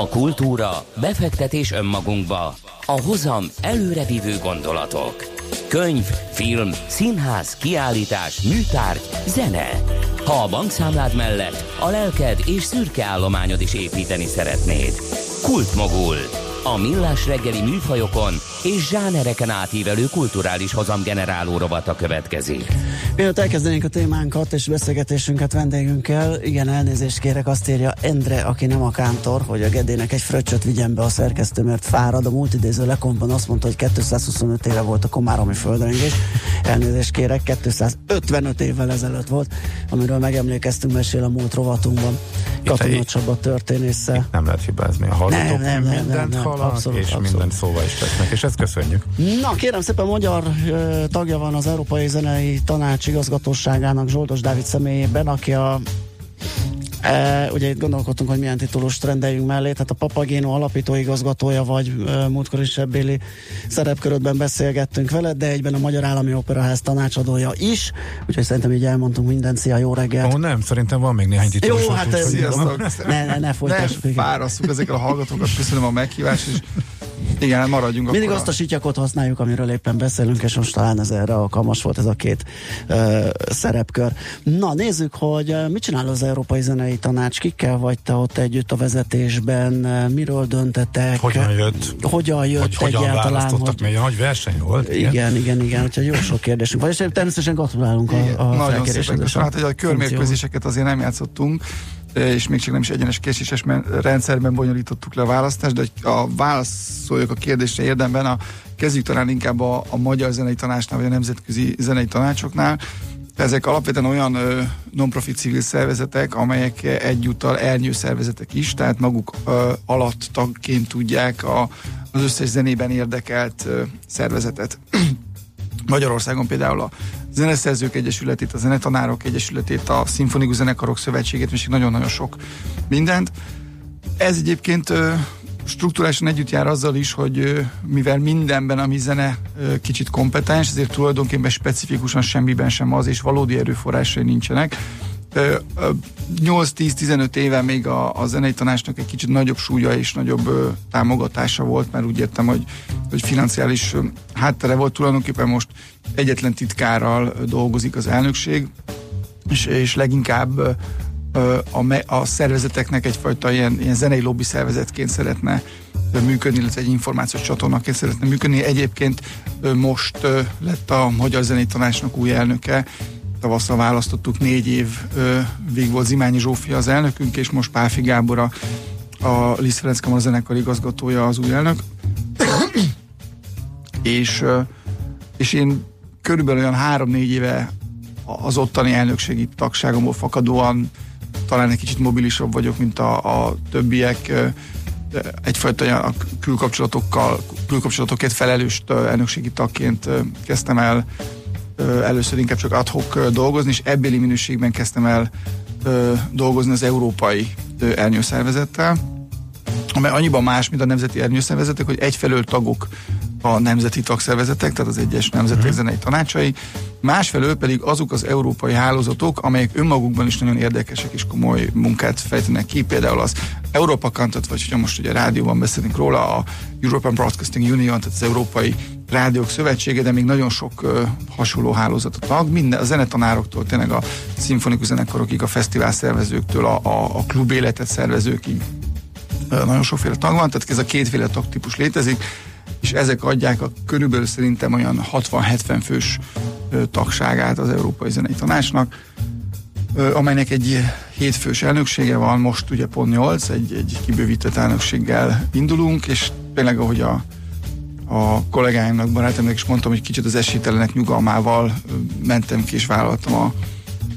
[0.05, 2.55] A kultúra, befektetés önmagunkba,
[2.87, 5.25] a hozam előrevívő gondolatok.
[5.69, 9.69] Könyv, film, színház, kiállítás, műtárgy, zene.
[10.25, 14.93] Ha a bankszámlád mellett a lelked és szürke állományod is építeni szeretnéd.
[15.43, 16.44] Kultmogul.
[16.67, 22.73] A millás reggeli műfajokon és zsánereken átívelő kulturális hozamgeneráló rovata következik.
[23.17, 28.83] Mielőtt elkezdenénk a témánkat és beszélgetésünket vendégünkkel, igen, elnézést kérek, azt írja Endre, aki nem
[28.83, 32.27] a kántor, hogy a Gedének egy fröccsöt vigyen be a szerkesztő, mert fárad.
[32.27, 36.13] A múlt idéző lekontban azt mondta, hogy 225 éve volt a komáromi földrengés.
[36.63, 39.55] Elnézést kérek, 255 évvel ezelőtt volt,
[39.91, 42.19] amiről megemlékeztünk, mesél a múlt rovatunkban.
[42.65, 44.29] Katona Csaba történésze.
[44.33, 45.09] Nem lehet hibázni.
[45.09, 47.31] A hallgatók nem, nem, nem, mindent nem, nem, abszolút, és abszolút.
[47.31, 49.05] mindent szóval is tesznek, és ezt köszönjük.
[49.41, 55.27] Na, kérem szépen, magyar uh, tagja van az Európai Zenei Tanács igazgatóságának Zsoldos Dávid személyében,
[55.27, 55.81] aki a
[57.05, 61.93] E, ugye itt gondolkodtunk, hogy milyen titulust rendeljünk mellé, tehát a Papagéno alapító igazgatója vagy
[62.07, 63.19] e, múltkor is ebbéli
[63.69, 67.93] szerepkörödben beszélgettünk veled, de egyben a Magyar Állami Operaház tanácsadója is,
[68.29, 70.35] úgyhogy szerintem így elmondtunk mindent, szia, jó reggelt!
[70.35, 71.83] Ó, nem, szerintem van még néhány titulus.
[71.83, 72.33] Jó, hát ez,
[73.07, 74.03] ne, ne, ne folytassuk.
[74.03, 76.59] Ne fárasszuk ezekkel a hallgatókat, köszönöm a meghívást, és
[77.39, 81.35] igen, maradjunk Mindig azt a sityakot használjuk, amiről éppen beszélünk, és most talán ez erre
[81.35, 82.45] alkalmas volt ez a két
[82.89, 84.13] uh, szerepkör.
[84.43, 88.77] Na, nézzük, hogy mit csinál az Európai Zenei Tanács, kikkel vagy te ott együtt a
[88.77, 89.73] vezetésben,
[90.15, 91.21] miről döntetek?
[91.21, 91.95] Hogyan jött?
[92.03, 93.51] Hogyan jött hogy hogyan egyáltalán?
[93.51, 93.81] Hogy...
[93.81, 94.95] Mert nagy verseny volt.
[94.95, 98.55] Igen, igen, igen, igen úgyhogy jó sok kérdésünk van, és természetesen gratulálunk igen, a, a
[98.55, 101.63] Nagyon szépen, hát, hogy a körmérkőzéseket azért nem játszottunk,
[102.15, 103.65] és még csak nem is egyenes késéses
[104.01, 108.37] rendszerben bonyolítottuk le a választást, de a válaszoljak a kérdésre érdemben, a,
[108.77, 112.79] kezdjük talán inkább a, a Magyar Zenei Tanácsnál, vagy a Nemzetközi Zenei Tanácsoknál.
[113.37, 114.39] Ezek alapvetően olyan
[114.91, 121.69] non-profit civil szervezetek, amelyek egyúttal ernyő szervezetek is, tehát maguk ö, alatt tagként tudják a,
[122.13, 124.79] az összes zenében érdekelt ö, szervezetet.
[125.87, 126.91] Magyarországon például a
[127.35, 132.37] Zeneszerzők Egyesületét, a Zenetanárok Egyesületét, a Szimfonikus Zenekarok Szövetségét, és nagyon-nagyon sok
[132.89, 133.33] mindent.
[134.17, 134.93] Ez egyébként
[135.65, 139.39] struktúrálisan együtt jár azzal is, hogy mivel mindenben, ami zene
[139.83, 144.77] kicsit kompetens, ezért tulajdonképpen specifikusan semmiben sem az, és valódi erőforrásai nincsenek.
[145.35, 151.65] 8-10-15 éve még a, a zenei tanácsnak egy kicsit nagyobb súlya és nagyobb ö, támogatása
[151.65, 152.65] volt, mert úgy értem, hogy,
[153.11, 154.01] hogy financiális ö,
[154.33, 154.93] háttere volt.
[154.93, 155.69] Tulajdonképpen most
[156.15, 158.69] egyetlen titkárral dolgozik az elnökség,
[159.51, 160.71] és, és leginkább ö,
[161.71, 165.63] a, a szervezeteknek egyfajta ilyen, ilyen zenei lobby szervezetként szeretne
[166.27, 168.63] működni, illetve egy információs csatornaként szeretne működni.
[168.63, 169.23] Egyébként
[169.75, 170.19] most
[170.59, 172.85] lett a Magyar Zenei Tanácsnak új elnöke,
[173.45, 174.89] tavasszal választottuk, négy év
[175.73, 178.51] vég volt Zimányi Zsófia az elnökünk, és most Pálfi Gábor a,
[179.27, 181.79] a Liszt Ferenc Kamar zenekar igazgatója az új elnök.
[184.03, 184.45] és,
[185.37, 185.85] és én
[186.23, 187.71] körülbelül olyan három-négy éve
[188.25, 190.91] az ottani elnökségi tagságomból fakadóan
[191.47, 194.33] talán egy kicsit mobilisabb vagyok, mint a, a többiek
[195.43, 200.09] egyfajta a külkapcsolatokkal, külkapcsolatokért felelős elnökségi tagként
[200.45, 201.07] kezdtem el
[201.77, 205.31] először inkább csak adhok dolgozni, és ebbéli minőségben kezdtem el
[206.33, 207.55] dolgozni az európai
[207.97, 208.97] ernyőszervezettel,
[209.93, 212.89] amely annyiban más, mint a nemzeti ernyőszervezetek, hogy egyfelől tagok
[213.41, 215.77] a nemzeti tagszervezetek, tehát az egyes nemzetek uh-huh.
[215.77, 216.55] zenei tanácsai,
[217.01, 222.67] másfelől pedig azok az európai hálózatok, amelyek önmagukban is nagyon érdekesek és komoly munkát fejtenek
[222.67, 223.35] ki, például az
[223.71, 226.45] Európa Kantat, vagy hogyha most ugye rádióban beszélünk róla, a
[226.81, 228.75] European Broadcasting Union, tehát az Európai
[229.11, 234.03] Rádiók Szövetsége, de még nagyon sok uh, hasonló hálózatot tag, minden, a zenetanároktól, tényleg a
[234.39, 238.63] szimfonikus zenekarokig, a fesztivál szervezőktől, a, a, a klub életet szervezőkig
[239.51, 242.25] uh, nagyon sokféle tag van, tehát ez a kétféle tagtípus létezik,
[242.81, 246.19] és ezek adják a körülbelül szerintem olyan 60-70 fős
[246.73, 249.13] uh, tagságát az Európai Zenei Tanácsnak,
[250.15, 250.85] amelynek egy
[251.17, 257.01] hétfős elnöksége van, most ugye pont 8, egy, egy kibővített elnökséggel indulunk, és tényleg ahogy
[257.01, 257.25] a
[258.07, 261.75] a kollégáimnak, barátomnak is mondtam, hogy kicsit az esélytelenek nyugalmával
[262.27, 263.53] mentem ki és vállaltam a,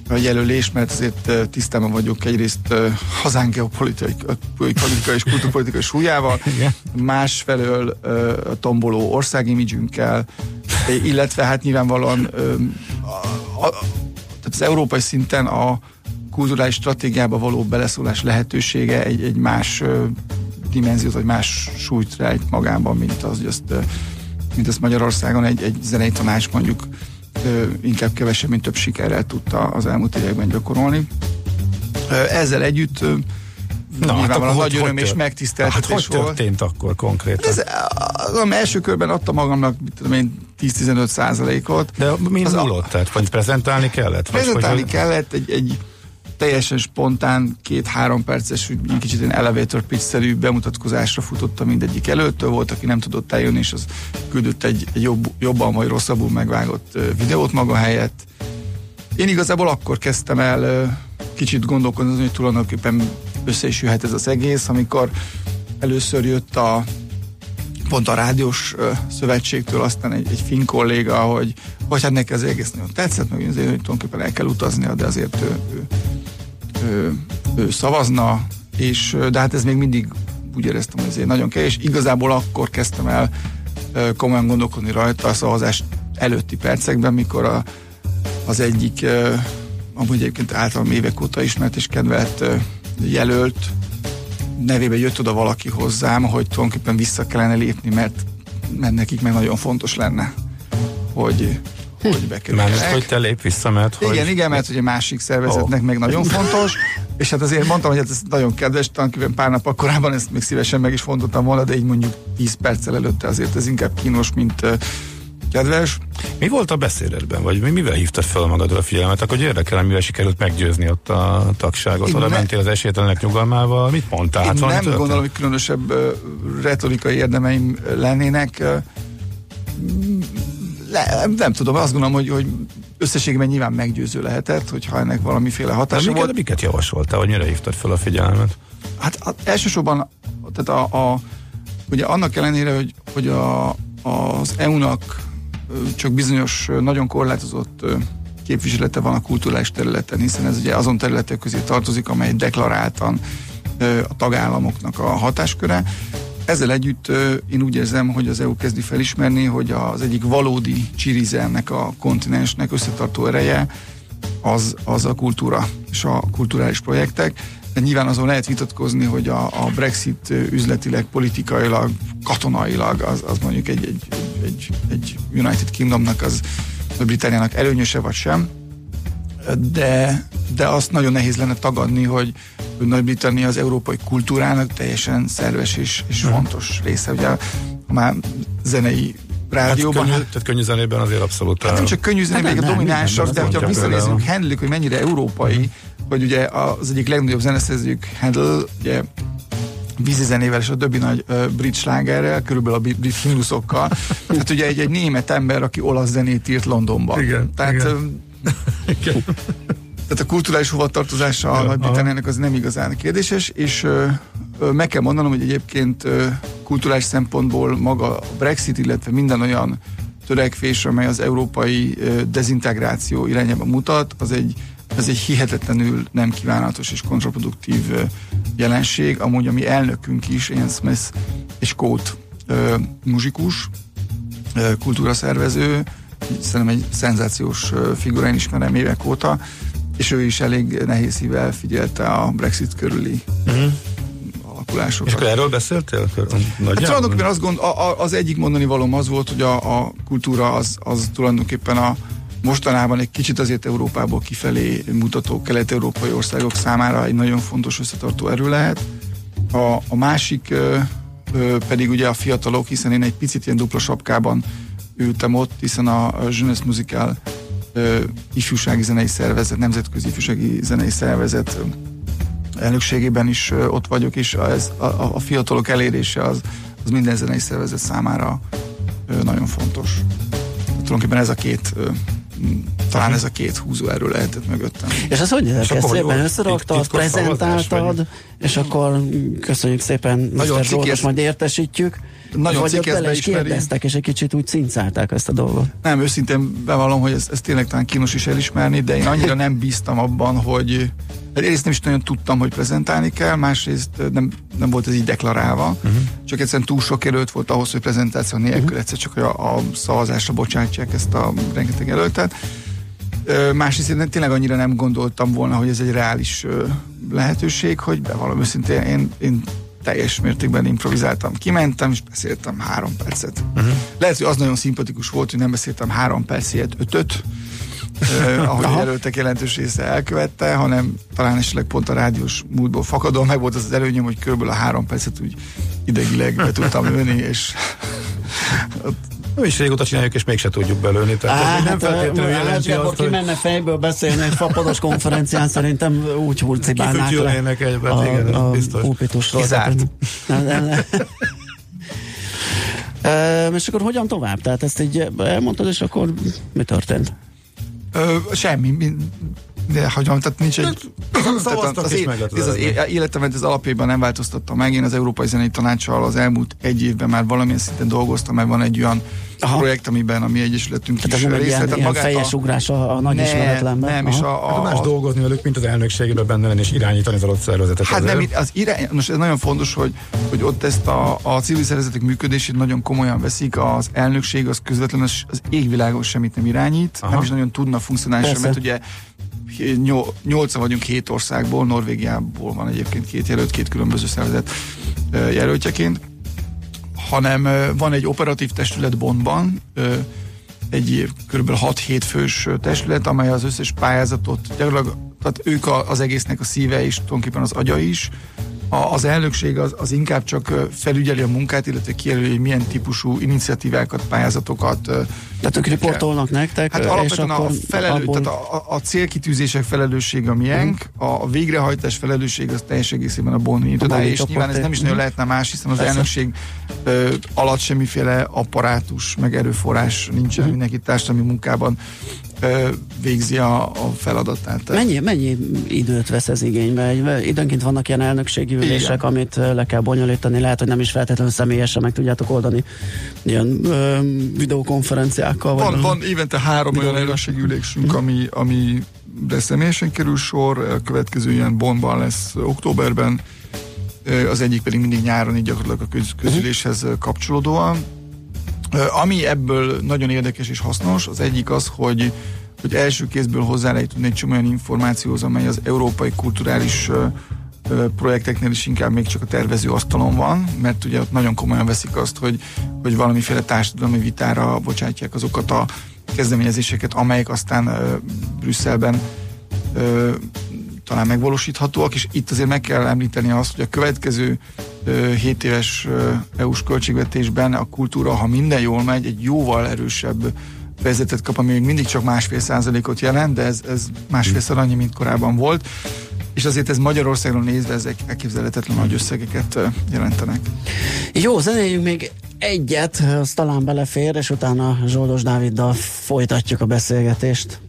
[0.09, 2.73] a jelölést, mert azért tisztában vagyok egyrészt
[3.21, 6.39] hazánk geopolitikai és kulturpolitikai súlyával,
[6.95, 7.89] másfelől
[8.49, 10.25] a tomboló országimidzsünkkel,
[11.03, 12.29] illetve hát nyilvánvalóan
[13.01, 13.27] a,
[13.65, 13.73] a,
[14.51, 15.79] az európai szinten a
[16.31, 19.83] kulturális stratégiába való beleszólás lehetősége egy, egy más
[20.69, 23.73] dimenziót, vagy más súlyt rejt magában, mint az, hogy azt,
[24.55, 26.87] mint azt Magyarországon egy, egy zenei tanács mondjuk
[27.81, 31.07] inkább kevesebb, mint több sikerrel tudta az elmúlt években gyakorolni.
[32.29, 33.03] Ezzel együtt
[33.99, 37.49] Na, hát hát nagy öröm hogy és megtiszteltetés hát, hogy történt akkor konkrétan?
[37.49, 37.63] Ez,
[38.15, 41.91] az, első körben adta magamnak, tudom én, 10-15 százalékot.
[41.97, 42.87] De mi múlott?
[42.87, 44.29] Tehát, vagy prezentálni kellett?
[44.29, 45.77] Prezentálni vagy, kellett egy, egy
[46.37, 52.85] teljesen spontán, két-három perces, úgy kicsit ilyen elevator pitch-szerű bemutatkozásra futotta mindegyik előttől, volt, aki
[52.85, 53.85] nem tudott eljönni, és az
[54.29, 58.23] küldött egy, egy jobb, jobban vagy rosszabbul megvágott videót maga helyett.
[59.15, 60.97] Én igazából akkor kezdtem el
[61.33, 63.09] kicsit gondolkodni, hogy tulajdonképpen
[63.45, 65.09] össze is jöhet ez az egész, amikor
[65.79, 66.83] először jött a
[67.87, 68.75] pont a rádiós
[69.11, 71.53] szövetségtől, aztán egy, egy finn kolléga, hogy,
[71.87, 75.05] hogy hát neki az egész nagyon tetszett, meg azért, hogy tulajdonképpen el kell utaznia, de
[75.05, 75.87] azért ő, ő,
[76.83, 77.13] ő,
[77.55, 80.07] ő szavazna, és de hát ez még mindig
[80.55, 83.29] úgy éreztem, hogy ezért nagyon kell, és igazából akkor kezdtem el
[84.17, 85.83] komolyan gondolkodni rajta a szavazás
[86.15, 87.63] előtti percekben, mikor a,
[88.45, 89.05] az egyik,
[89.93, 92.43] amúgy egyébként általam évek óta ismert és kedvelt
[93.01, 93.69] jelölt
[94.65, 98.19] nevébe jött oda valaki hozzám, hogy tulajdonképpen vissza kellene lépni, mert,
[98.77, 100.33] mert nekik meg nagyon fontos lenne,
[101.13, 101.59] hogy
[102.01, 102.79] hogy bekerüljenek.
[102.79, 104.29] Mert hogy te lép vissza, mert Igen, hogy...
[104.29, 105.85] igen, mert ugye másik szervezetnek oh.
[105.85, 106.73] meg nagyon fontos,
[107.17, 110.41] és hát azért mondtam, hogy hát ez nagyon kedves, tulajdonképpen pár nap korábban ezt még
[110.41, 114.33] szívesen meg is fontoltam volna, de így mondjuk 10 perccel előtte azért ez inkább kínos,
[114.35, 114.61] mint
[115.51, 115.97] kedves.
[116.39, 119.21] Mi volt a beszédedben, vagy mi, mivel hívtad fel magadra a figyelmet?
[119.21, 122.13] Akkor érdekel, mivel sikerült meggyőzni ott a tagságot?
[122.13, 123.89] Oda mentél az esélytelenek nyugalmával?
[123.89, 124.43] Mit mondtál?
[124.43, 124.95] Én hát nem történt?
[124.95, 126.13] gondolom, hogy különösebb uh,
[126.61, 128.57] retorikai érdemeim lennének.
[128.59, 128.83] Uh,
[130.91, 132.45] le, nem tudom, azt gondolom, hogy, hogy
[132.97, 136.35] összességében nyilván meggyőző lehetett, hogyha ennek valamiféle hatása de miket, volt.
[136.35, 138.57] miket javasoltál, hogy mire hívtad fel a figyelmet?
[138.97, 140.09] Hát, hát elsősorban
[140.53, 141.19] tehát a, a,
[141.91, 143.69] ugye annak ellenére, hogy, hogy a,
[144.01, 145.26] az EU-nak
[145.95, 147.85] csak bizonyos nagyon korlátozott
[148.45, 153.19] képviselete van a kulturális területen, hiszen ez ugye azon területek közé tartozik, amely deklaráltan
[154.07, 155.83] a tagállamoknak a hatásköre.
[156.45, 157.11] Ezzel együtt
[157.49, 161.93] én úgy érzem, hogy az EU kezdi felismerni, hogy az egyik valódi csirize ennek a
[161.99, 163.67] kontinensnek összetartó ereje
[164.41, 167.39] az, az a kultúra és a kulturális projektek
[167.77, 171.89] de nyilván azon lehet vitatkozni, hogy a, a Brexit üzletileg, politikailag,
[172.23, 174.07] katonailag az, az mondjuk egy, egy,
[174.43, 176.41] egy, egy United Kingdomnak, az
[176.99, 178.49] a Britániának előnyöse vagy sem,
[179.57, 180.23] de,
[180.55, 182.33] de azt nagyon nehéz lenne tagadni, hogy,
[182.77, 186.31] hogy Nagy-Britannia az európai kultúrának teljesen szerves és, és hmm.
[186.31, 187.11] fontos része.
[187.11, 187.37] Ugye
[187.87, 188.15] már
[188.63, 189.15] zenei
[189.49, 190.05] rádióban.
[190.05, 191.63] Hát könnyű, tehát könnyű zenében azért abszolút.
[191.63, 195.55] Hát nem csak könnyű zenében, hát a dominánsak, de hogyha visszanézünk Hendelik, hogy mennyire európai,
[195.55, 199.01] hmm hogy ugye az egyik legnagyobb zeneszerzőjük Handel, ugye
[199.97, 203.89] vízi zenével és a többi nagy uh, brit slágerrel, körülbelül a brit himnuszokkal.
[204.37, 207.21] hát ugye egy, egy német ember, aki olasz zenét írt Londonban.
[207.21, 208.21] Igen, Tehát, igen.
[208.99, 209.23] igen.
[210.07, 215.31] tehát a kulturális hovatartozása a Nagy-Britanniának az nem igazán kérdéses, és uh, meg kell mondanom,
[215.31, 216.25] hogy egyébként uh,
[216.63, 219.77] kulturális szempontból maga a Brexit, illetve minden olyan
[220.27, 224.53] törekvés, amely az európai uh, dezintegráció irányába mutat, az egy
[224.95, 227.81] ez egy hihetetlenül nem kívánatos és kontraproduktív
[228.55, 229.19] jelenség.
[229.19, 231.01] Amúgy a mi elnökünk is, Ian Smith
[231.59, 232.09] és Coate
[233.03, 233.69] muzsikus,
[234.79, 235.83] kultúraszervező,
[236.39, 239.39] szerintem egy szenzációs figura, én ismerem évek óta,
[239.97, 243.71] és ő is elég nehéz szívvel figyelte a Brexit körüli uh-huh.
[244.41, 245.07] alakulásokat.
[245.07, 246.09] És akkor erről beszéltél?
[246.65, 249.93] Hát tulajdonképpen azt gond, a, a, az egyik mondani valóm az volt, hogy a, a
[250.05, 251.97] kultúra az, az tulajdonképpen a,
[252.47, 258.49] mostanában egy kicsit azért Európából kifelé mutató kelet-európai országok számára egy nagyon fontos összetartó erő
[258.49, 258.85] lehet.
[259.51, 260.77] A, a másik ö,
[261.33, 264.43] ö, pedig ugye a fiatalok, hiszen én egy picit ilyen dupla sapkában
[264.95, 267.17] ültem ott, hiszen a, a Jeunesse Musical
[267.73, 271.59] ö, ifjúsági zenei szervezet, nemzetközi ifjúsági zenei szervezet
[272.59, 276.41] elnökségében is ö, ott vagyok, és ez, a, a fiatalok elérése az,
[276.83, 278.39] az minden zenei szervezet számára
[279.07, 279.99] ö, nagyon fontos.
[280.67, 281.89] Tulajdonképpen ez a két ö,
[282.89, 284.89] talán ez a két húzó erről lehetett mögöttem.
[285.09, 288.07] És ez hogy ezt szépen összeraktad, prezentáltad,
[288.39, 289.03] és akkor
[289.39, 290.65] köszönjük szépen Nagyon Mr.
[290.65, 291.97] Zsoldos, majd értesítjük.
[292.33, 295.65] Nagyon vagy ott bele is kérdeztek, és egy kicsit úgy cincálták ezt a dolgot.
[295.81, 299.59] Nem, őszintén bevallom, hogy ez, ez tényleg talán kínos is elismerni, de én annyira nem
[299.59, 300.91] bíztam abban, hogy
[301.43, 305.77] egyrészt nem is nagyon tudtam, hogy prezentálni kell, másrészt nem, nem volt ez így deklarálva,
[305.83, 306.01] uh-huh.
[306.25, 308.79] csak egyszerűen túl sok előtt volt ahhoz, hogy prezentáció nélkül uh-huh.
[308.79, 312.33] egyszer csak a, a szavazásra bocsátják ezt a rengeteg előttet.
[313.53, 316.45] Másrészt én tényleg annyira nem gondoltam volna, hogy ez egy reális
[317.11, 319.43] lehetőség, hogy bevallom őszintén, én, én
[319.83, 321.33] teljes mértékben improvizáltam.
[321.33, 323.43] Kimentem, és beszéltem három percet.
[323.55, 323.71] Uh-huh.
[323.99, 327.23] Lehet, hogy az nagyon szimpatikus volt, hogy nem beszéltem három percet, ötöt,
[328.45, 333.39] ahogy a jelöltek jelentős része elkövette, hanem talán esetleg pont a rádiós múltból fakadó, meg
[333.39, 335.35] volt az az előnyöm, hogy körülbelül a három percet úgy
[335.85, 337.53] idegileg be tudtam ülni, és
[339.35, 341.17] mi is régóta csináljuk, és mégse tudjuk belőni.
[341.17, 343.09] Tehát Á, nem hát, feltétlenül jelenti azt, hogy...
[343.09, 348.81] menne fejből beszélni egy fapados konferencián, szerintem úgy hurcibálnák le egyben, a, igen, a, biztos.
[348.81, 349.41] pulpitusról.
[349.41, 349.87] Kizárt.
[353.53, 354.41] És akkor hogyan tovább?
[354.41, 356.13] Tehát ezt így elmondtad, és akkor
[356.53, 357.13] mi történt?
[358.33, 358.97] Semmi,
[359.71, 360.91] de hagyom, tehát nincs egy...
[361.37, 362.57] Szavaztak az, é- ez az
[362.89, 364.73] életemet az alapjában nem változtatta meg.
[364.73, 368.61] Én az Európai Zenei Tanácssal az elmúlt egy évben már valamilyen szinten dolgoztam, mert van
[368.61, 369.01] egy olyan
[369.39, 369.57] Aha.
[369.57, 372.37] projekt, amiben a mi egyesületünk tehát is ez részt ilyen, ilyen fejes a...
[372.37, 373.93] ugrás a, a nagy ne, ismeretlenben.
[373.93, 374.15] Nem, Aha.
[374.15, 377.23] és a, a, a, más dolgozni velük, mint az elnökségében benne lenni és irányítani az
[377.23, 377.85] adott szervezetet.
[377.85, 379.93] Hát nem, az irány, most ez nagyon fontos, hogy,
[380.29, 385.05] hogy ott ezt a, a civil szervezetek működését nagyon komolyan veszik, az elnökség az közvetlenül
[385.05, 387.13] az, az égvilágon semmit nem irányít, Aha.
[387.13, 388.79] nem is nagyon tudna funkcionálni, mert ugye
[390.23, 394.49] nyolcan vagyunk hét országból, Norvégiából van egyébként két jelölt, két különböző szervezet
[395.11, 395.99] jelöltjeként,
[397.09, 399.61] hanem van egy operatív testület Bonnban,
[400.69, 401.51] egy kb.
[401.51, 406.95] 6-7 fős testület, amely az összes pályázatot, gyakorlatilag tehát ők az egésznek a szíve és
[406.95, 408.09] tulajdonképpen az agya is,
[408.69, 413.19] a, az elnökség az, az inkább csak felügyeli a munkát, illetve kijelöli, hogy milyen típusú
[413.19, 414.79] iniciatívákat, pályázatokat.
[415.39, 416.71] Tehát ők riportolnak nektek?
[416.71, 418.21] Hát alapvetően a, felelő, abból...
[418.21, 421.21] tehát a, a célkitűzések felelőssége a miénk, uh-huh.
[421.23, 424.97] a végrehajtás felelősség az teljes egészében a Bonni és nyilván ez nem is nagyon mhm.
[424.97, 425.91] lehetne más, hiszen az Persze.
[425.91, 426.33] elnökség
[426.83, 430.49] ö, alatt semmiféle apparátus, meg erőforrás nincsen, uh-huh.
[430.49, 431.77] mindenki társadalmi munkában
[433.01, 434.69] végzi a, a feladatát.
[434.69, 437.21] Mennyi, mennyi időt vesz ez igénybe?
[437.25, 439.09] Időnként vannak ilyen elnökségi ülések, Igen.
[439.09, 442.63] amit le kell bonyolítani, lehet, hogy nem is feltétlenül személyesen meg tudjátok oldani
[443.21, 443.99] ilyen ö,
[444.37, 445.55] videokonferenciákkal.
[445.55, 448.83] Van, vagy van évente három olyan elnökségi ülésünk, ami, ami
[449.27, 453.19] de személyesen kerül sor, a következő ilyen Bonnban lesz októberben,
[454.29, 457.77] az egyik pedig mindig nyáron, így gyakorlatilag a köz, közüléshez kapcsolódóan
[459.01, 462.11] ami ebből nagyon érdekes és hasznos, az egyik az, hogy,
[462.61, 466.89] hogy első kézből hozzá lehet tudni egy csomó olyan információhoz, amely az európai kulturális
[467.95, 471.95] projekteknél is inkább még csak a tervező asztalon van, mert ugye ott nagyon komolyan veszik
[471.95, 472.41] azt, hogy,
[472.81, 475.65] hogy valamiféle társadalmi vitára bocsátják azokat a
[476.15, 477.69] kezdeményezéseket, amelyek aztán
[478.39, 479.01] Brüsszelben
[480.83, 484.39] talán megvalósíthatóak, és itt azért meg kell említeni azt, hogy a következő
[485.17, 485.87] 7 éves
[486.37, 490.33] EU-s költségvetésben a kultúra, ha minden jól megy, egy jóval erősebb
[490.81, 494.93] vezetet kap, ami még mindig csak másfél százalékot jelent, de ez, ez másfélszer annyi, mint
[494.93, 495.67] korábban volt.
[496.33, 499.59] És azért ez Magyarországon nézve ezek elképzelhetetlen nagy összegeket
[499.91, 500.39] jelentenek.
[501.13, 507.59] Jó, zenéljünk még egyet, az talán belefér, és utána Zsoldos Dáviddal folytatjuk a beszélgetést.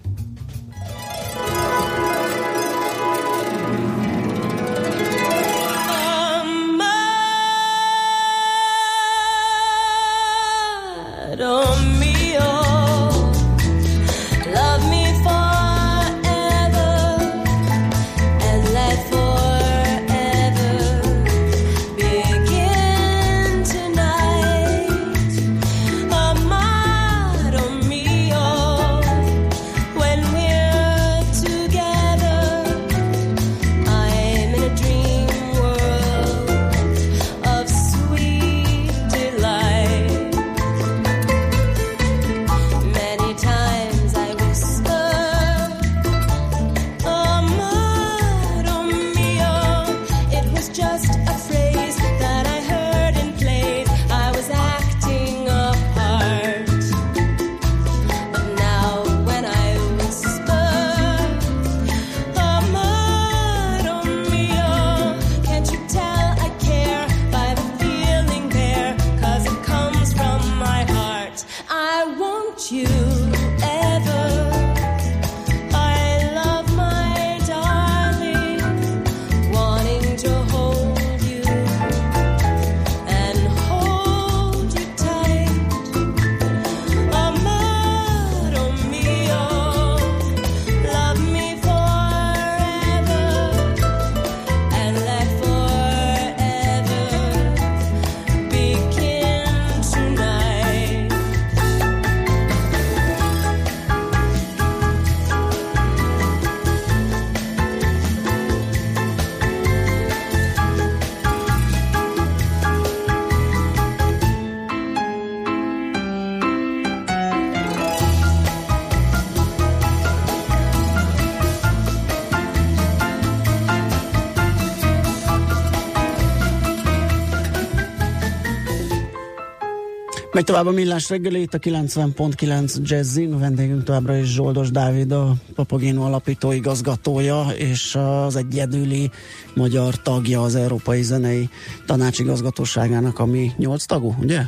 [130.38, 135.34] Megy tovább a millás reggeli, itt a 90.9 Jazzin, vendégünk továbbra is Zsoldos Dávid, a
[135.54, 139.10] Papagino alapító igazgatója, és az egyedüli
[139.54, 141.48] magyar tagja az Európai Zenei
[141.86, 144.42] Tanácsigazgatóságának, ami nyolc tagú, ugye?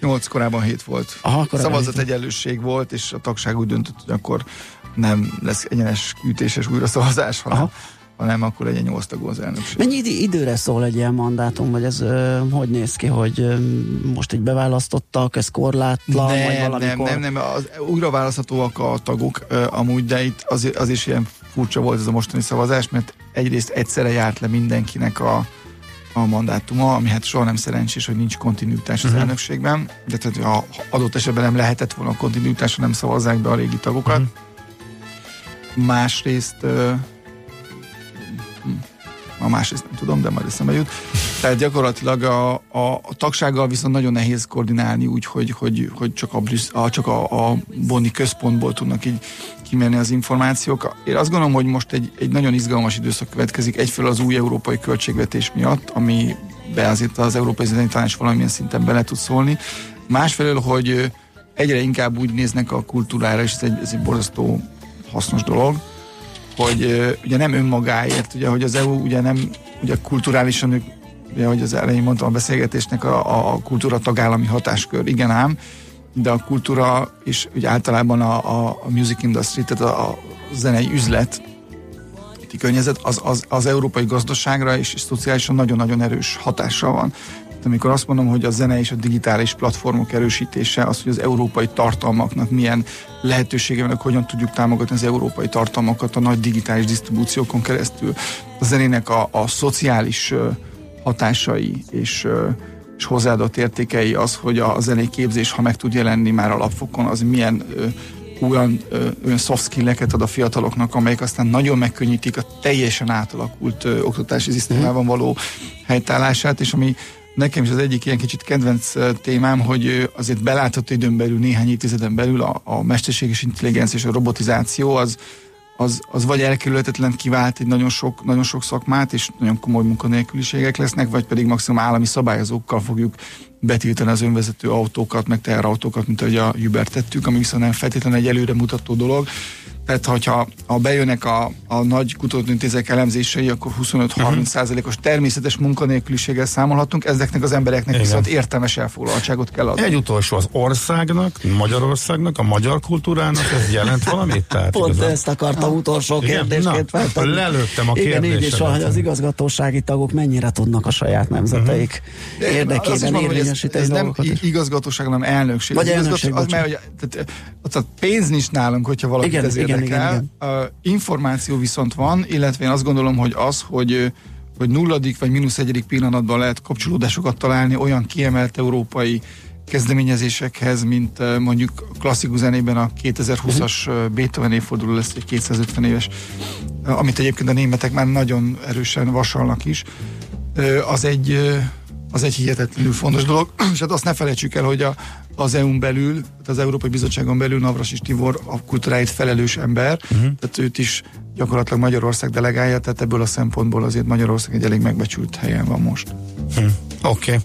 [0.00, 1.18] Nyolc korábban hét volt.
[1.22, 4.44] Aha, Szavazat egyenlőség volt, és a tagság úgy döntött, hogy akkor
[4.94, 7.70] nem lesz egyenes ütéses újraszavazás, hanem Aha
[8.16, 9.78] hanem akkor legyen nyolc tagú az elnökség.
[9.78, 13.56] Mennyi időre szól egy ilyen mandátum, vagy ez ö, hogy néz ki, hogy ö,
[14.14, 17.08] most így beválasztottak, ez korlátlan, nem, vagy valamikor?
[17.08, 21.06] Nem, nem, nem, az, újra választhatóak a tagok ö, amúgy, de itt az, az is
[21.06, 25.46] ilyen furcsa volt ez a mostani szavazás, mert egyrészt egyszerre járt le mindenkinek a,
[26.12, 29.20] a mandátuma, ami hát soha nem szerencsés, hogy nincs kontinuitás az uh-huh.
[29.20, 33.48] elnökségben, de tehát ha adott esetben nem lehetett volna a kontinuitás, ha nem szavazzák be
[33.48, 34.18] a régi tagokat.
[34.18, 35.84] Uh-huh.
[35.86, 36.56] Másrészt
[39.46, 40.88] a másrészt nem tudom, de majd eszembe jut.
[41.40, 46.34] Tehát gyakorlatilag a, a, a tagsággal viszont nagyon nehéz koordinálni úgy, hogy, hogy, hogy csak,
[46.34, 49.18] a, Brüssz, a, csak a, a Bonni központból tudnak így
[49.68, 50.96] kimenni az információk.
[51.04, 54.78] Én azt gondolom, hogy most egy, egy nagyon izgalmas időszak következik, egyfelől az új európai
[54.78, 56.34] költségvetés miatt, ami
[56.74, 59.58] be azért az Európai Zenei Tanács valamilyen szinten bele tud szólni.
[60.08, 61.12] Másfelől, hogy
[61.54, 64.60] egyre inkább úgy néznek a kultúrára, és ez egy, ez egy borzasztó
[65.12, 65.76] hasznos dolog,
[66.56, 69.50] hogy ugye nem önmagáért, ugye, hogy az EU ugye nem,
[69.82, 70.84] ugye kulturálisan,
[71.34, 75.58] ugye, hogy az elején mondtam a beszélgetésnek a, a kultúra tagállami hatáskör, igen ám,
[76.12, 80.18] de a kultúra és ugye általában a, a, a music industry, tehát a, a
[80.54, 81.42] zenei üzlet,
[82.56, 87.12] környezet, az, az, az európai gazdaságra és, és szociálisan nagyon-nagyon erős hatással van.
[87.64, 91.68] Amikor azt mondom, hogy a zene és a digitális platformok erősítése, az, hogy az európai
[91.74, 92.84] tartalmaknak milyen
[93.26, 98.14] lehetősége van, hogyan tudjuk támogatni az európai tartalmakat a nagy digitális disztribúciókon keresztül,
[98.60, 100.34] a zenének a, a szociális
[101.04, 102.28] hatásai és
[102.96, 107.20] és hozzáadott értékei az, hogy a zenei képzés, ha meg tud jelenni már alapfokon, az
[107.20, 107.86] milyen ö,
[108.40, 113.84] olyan, ö, olyan soft skill-eket ad a fiataloknak, amelyek aztán nagyon megkönnyítik a teljesen átalakult
[113.84, 115.36] ö, oktatási szisztémában való
[115.86, 116.96] helytállását, és ami
[117.36, 122.14] nekem is az egyik ilyen kicsit kedvenc témám, hogy azért belátható időn belül, néhány évtizeden
[122.14, 125.16] belül a, a mesterséges intelligencia és a robotizáció az,
[125.76, 130.76] az, az vagy elkerülhetetlen kivált egy nagyon sok, nagyon sok szakmát, és nagyon komoly munkanélküliségek
[130.76, 133.14] lesznek, vagy pedig maximum állami szabályozókkal fogjuk
[133.60, 138.18] betiltani az önvezető autókat, meg teherautókat, mint ahogy a Uber tettük, ami viszont nem feltétlenül
[138.18, 139.28] egy előre mutató dolog.
[139.86, 145.10] Tehát, hogyha ha bejönnek a, a nagy kutatóintézek elemzései, akkor 25-30 százalékos uh-huh.
[145.12, 148.06] természetes munkanélküliséggel számolhatunk, ezeknek az embereknek Igen.
[148.06, 149.82] viszont értelmes elfoglaltságot kell adni.
[149.82, 154.44] Egy utolsó az országnak, Magyarországnak, a magyar kultúrának ez jelent valamit?
[154.56, 155.10] Tehát Pont igazán...
[155.10, 157.34] ezt akartam utolsó kérdésként feltenni.
[157.34, 158.24] Lelőttem a kérdést.
[158.24, 162.02] Igen, így is van, hogy az igazgatósági tagok mennyire tudnak a saját nemzeteik
[162.38, 162.54] uh-huh.
[162.54, 165.76] érdekében érvényesíteni ez, ez nem igazgatóság, hanem elnökség.
[165.76, 166.78] Vagy elnökség, az, mert, hogy,
[167.08, 167.32] tehát,
[167.70, 169.36] tehát pénz nincs nálunk, hogyha valaki
[169.82, 170.12] igen, igen.
[170.12, 170.60] Igen, igen.
[170.60, 174.12] Uh, információ viszont van, illetve én azt gondolom, hogy az, hogy
[174.58, 179.20] hogy nulladik vagy mínusz egyedik pillanatban lehet kapcsolódásokat találni olyan kiemelt európai
[179.66, 186.08] kezdeményezésekhez, mint mondjuk klasszikus zenében a 2020-as Beethoven évforduló lesz egy 250 éves,
[186.84, 189.84] amit egyébként a németek már nagyon erősen vasalnak is.
[190.90, 191.58] Az egy
[192.10, 194.94] az egy hihetetlenül fontos dolog, és hát azt ne felejtsük el, hogy a,
[195.36, 200.32] az EU-n belül, az Európai Bizottságon belül Navras és Tibor a kultúráit felelős ember, uh-huh.
[200.38, 201.02] tehát őt is
[201.34, 206.14] gyakorlatilag Magyarország delegálja, tehát ebből a szempontból azért Magyarország egy elég megbecsült helyen van most.
[206.54, 206.74] Hmm.
[207.02, 207.32] Oké.
[207.32, 207.44] Okay.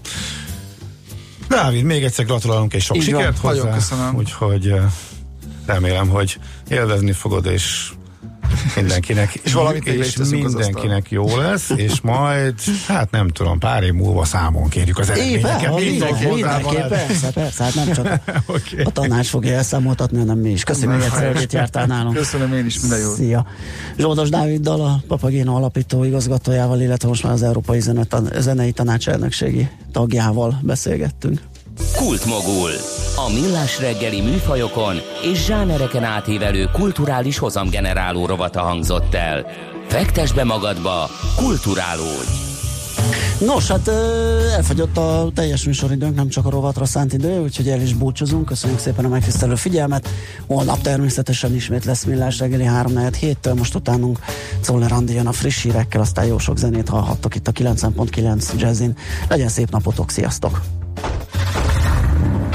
[1.48, 3.52] Dávid, még egyszer gratulálunk és sok Így sikert van.
[3.52, 3.64] hozzá.
[3.64, 4.14] Nagyon köszönöm.
[4.14, 4.82] Úgyhogy eh,
[5.66, 6.38] remélem, hogy
[6.68, 7.92] élvezni fogod, és
[8.76, 12.54] mindenkinek, és, valamit és mindenkinek jó lesz, és majd,
[12.86, 15.74] hát nem tudom, pár év múlva számon kérjük az eredményeket.
[15.78, 18.84] Mindenki, persze, persze, hát nem csak okay.
[18.84, 20.64] a tanács fogja elszámoltatni, hanem mi is.
[20.64, 22.16] Köszönöm még egyszer, hogy itt jártál nálunk.
[22.16, 23.14] Köszönöm én is, minden jó.
[23.14, 23.46] Szia.
[23.96, 27.80] Zsoldos Dáviddal, a Papagéno alapító igazgatójával, illetve most már az Európai
[28.38, 31.40] Zenei Tanács elnökségi tagjával beszélgettünk.
[31.96, 32.70] Kultmogul.
[33.16, 39.46] A millás reggeli műfajokon és zsánereken átívelő kulturális hozamgeneráló rovata hangzott el.
[39.88, 42.50] Fektes be magadba, kulturálódj!
[43.46, 43.88] Nos, hát
[44.54, 48.44] elfogyott a teljes műsoridőnk, nem csak a rovatra szánt idő, úgyhogy el is búcsúzunk.
[48.44, 50.08] Köszönjük szépen a megtisztelő figyelmet.
[50.46, 54.18] Holnap természetesen ismét lesz millás reggeli 3 héttől, most utánunk
[54.60, 58.96] Czoller Andi jön a friss hírekkel, aztán jó sok zenét hallhattok itt a 9.9 Jazzin.
[59.28, 60.60] Legyen szép napotok, sziasztok!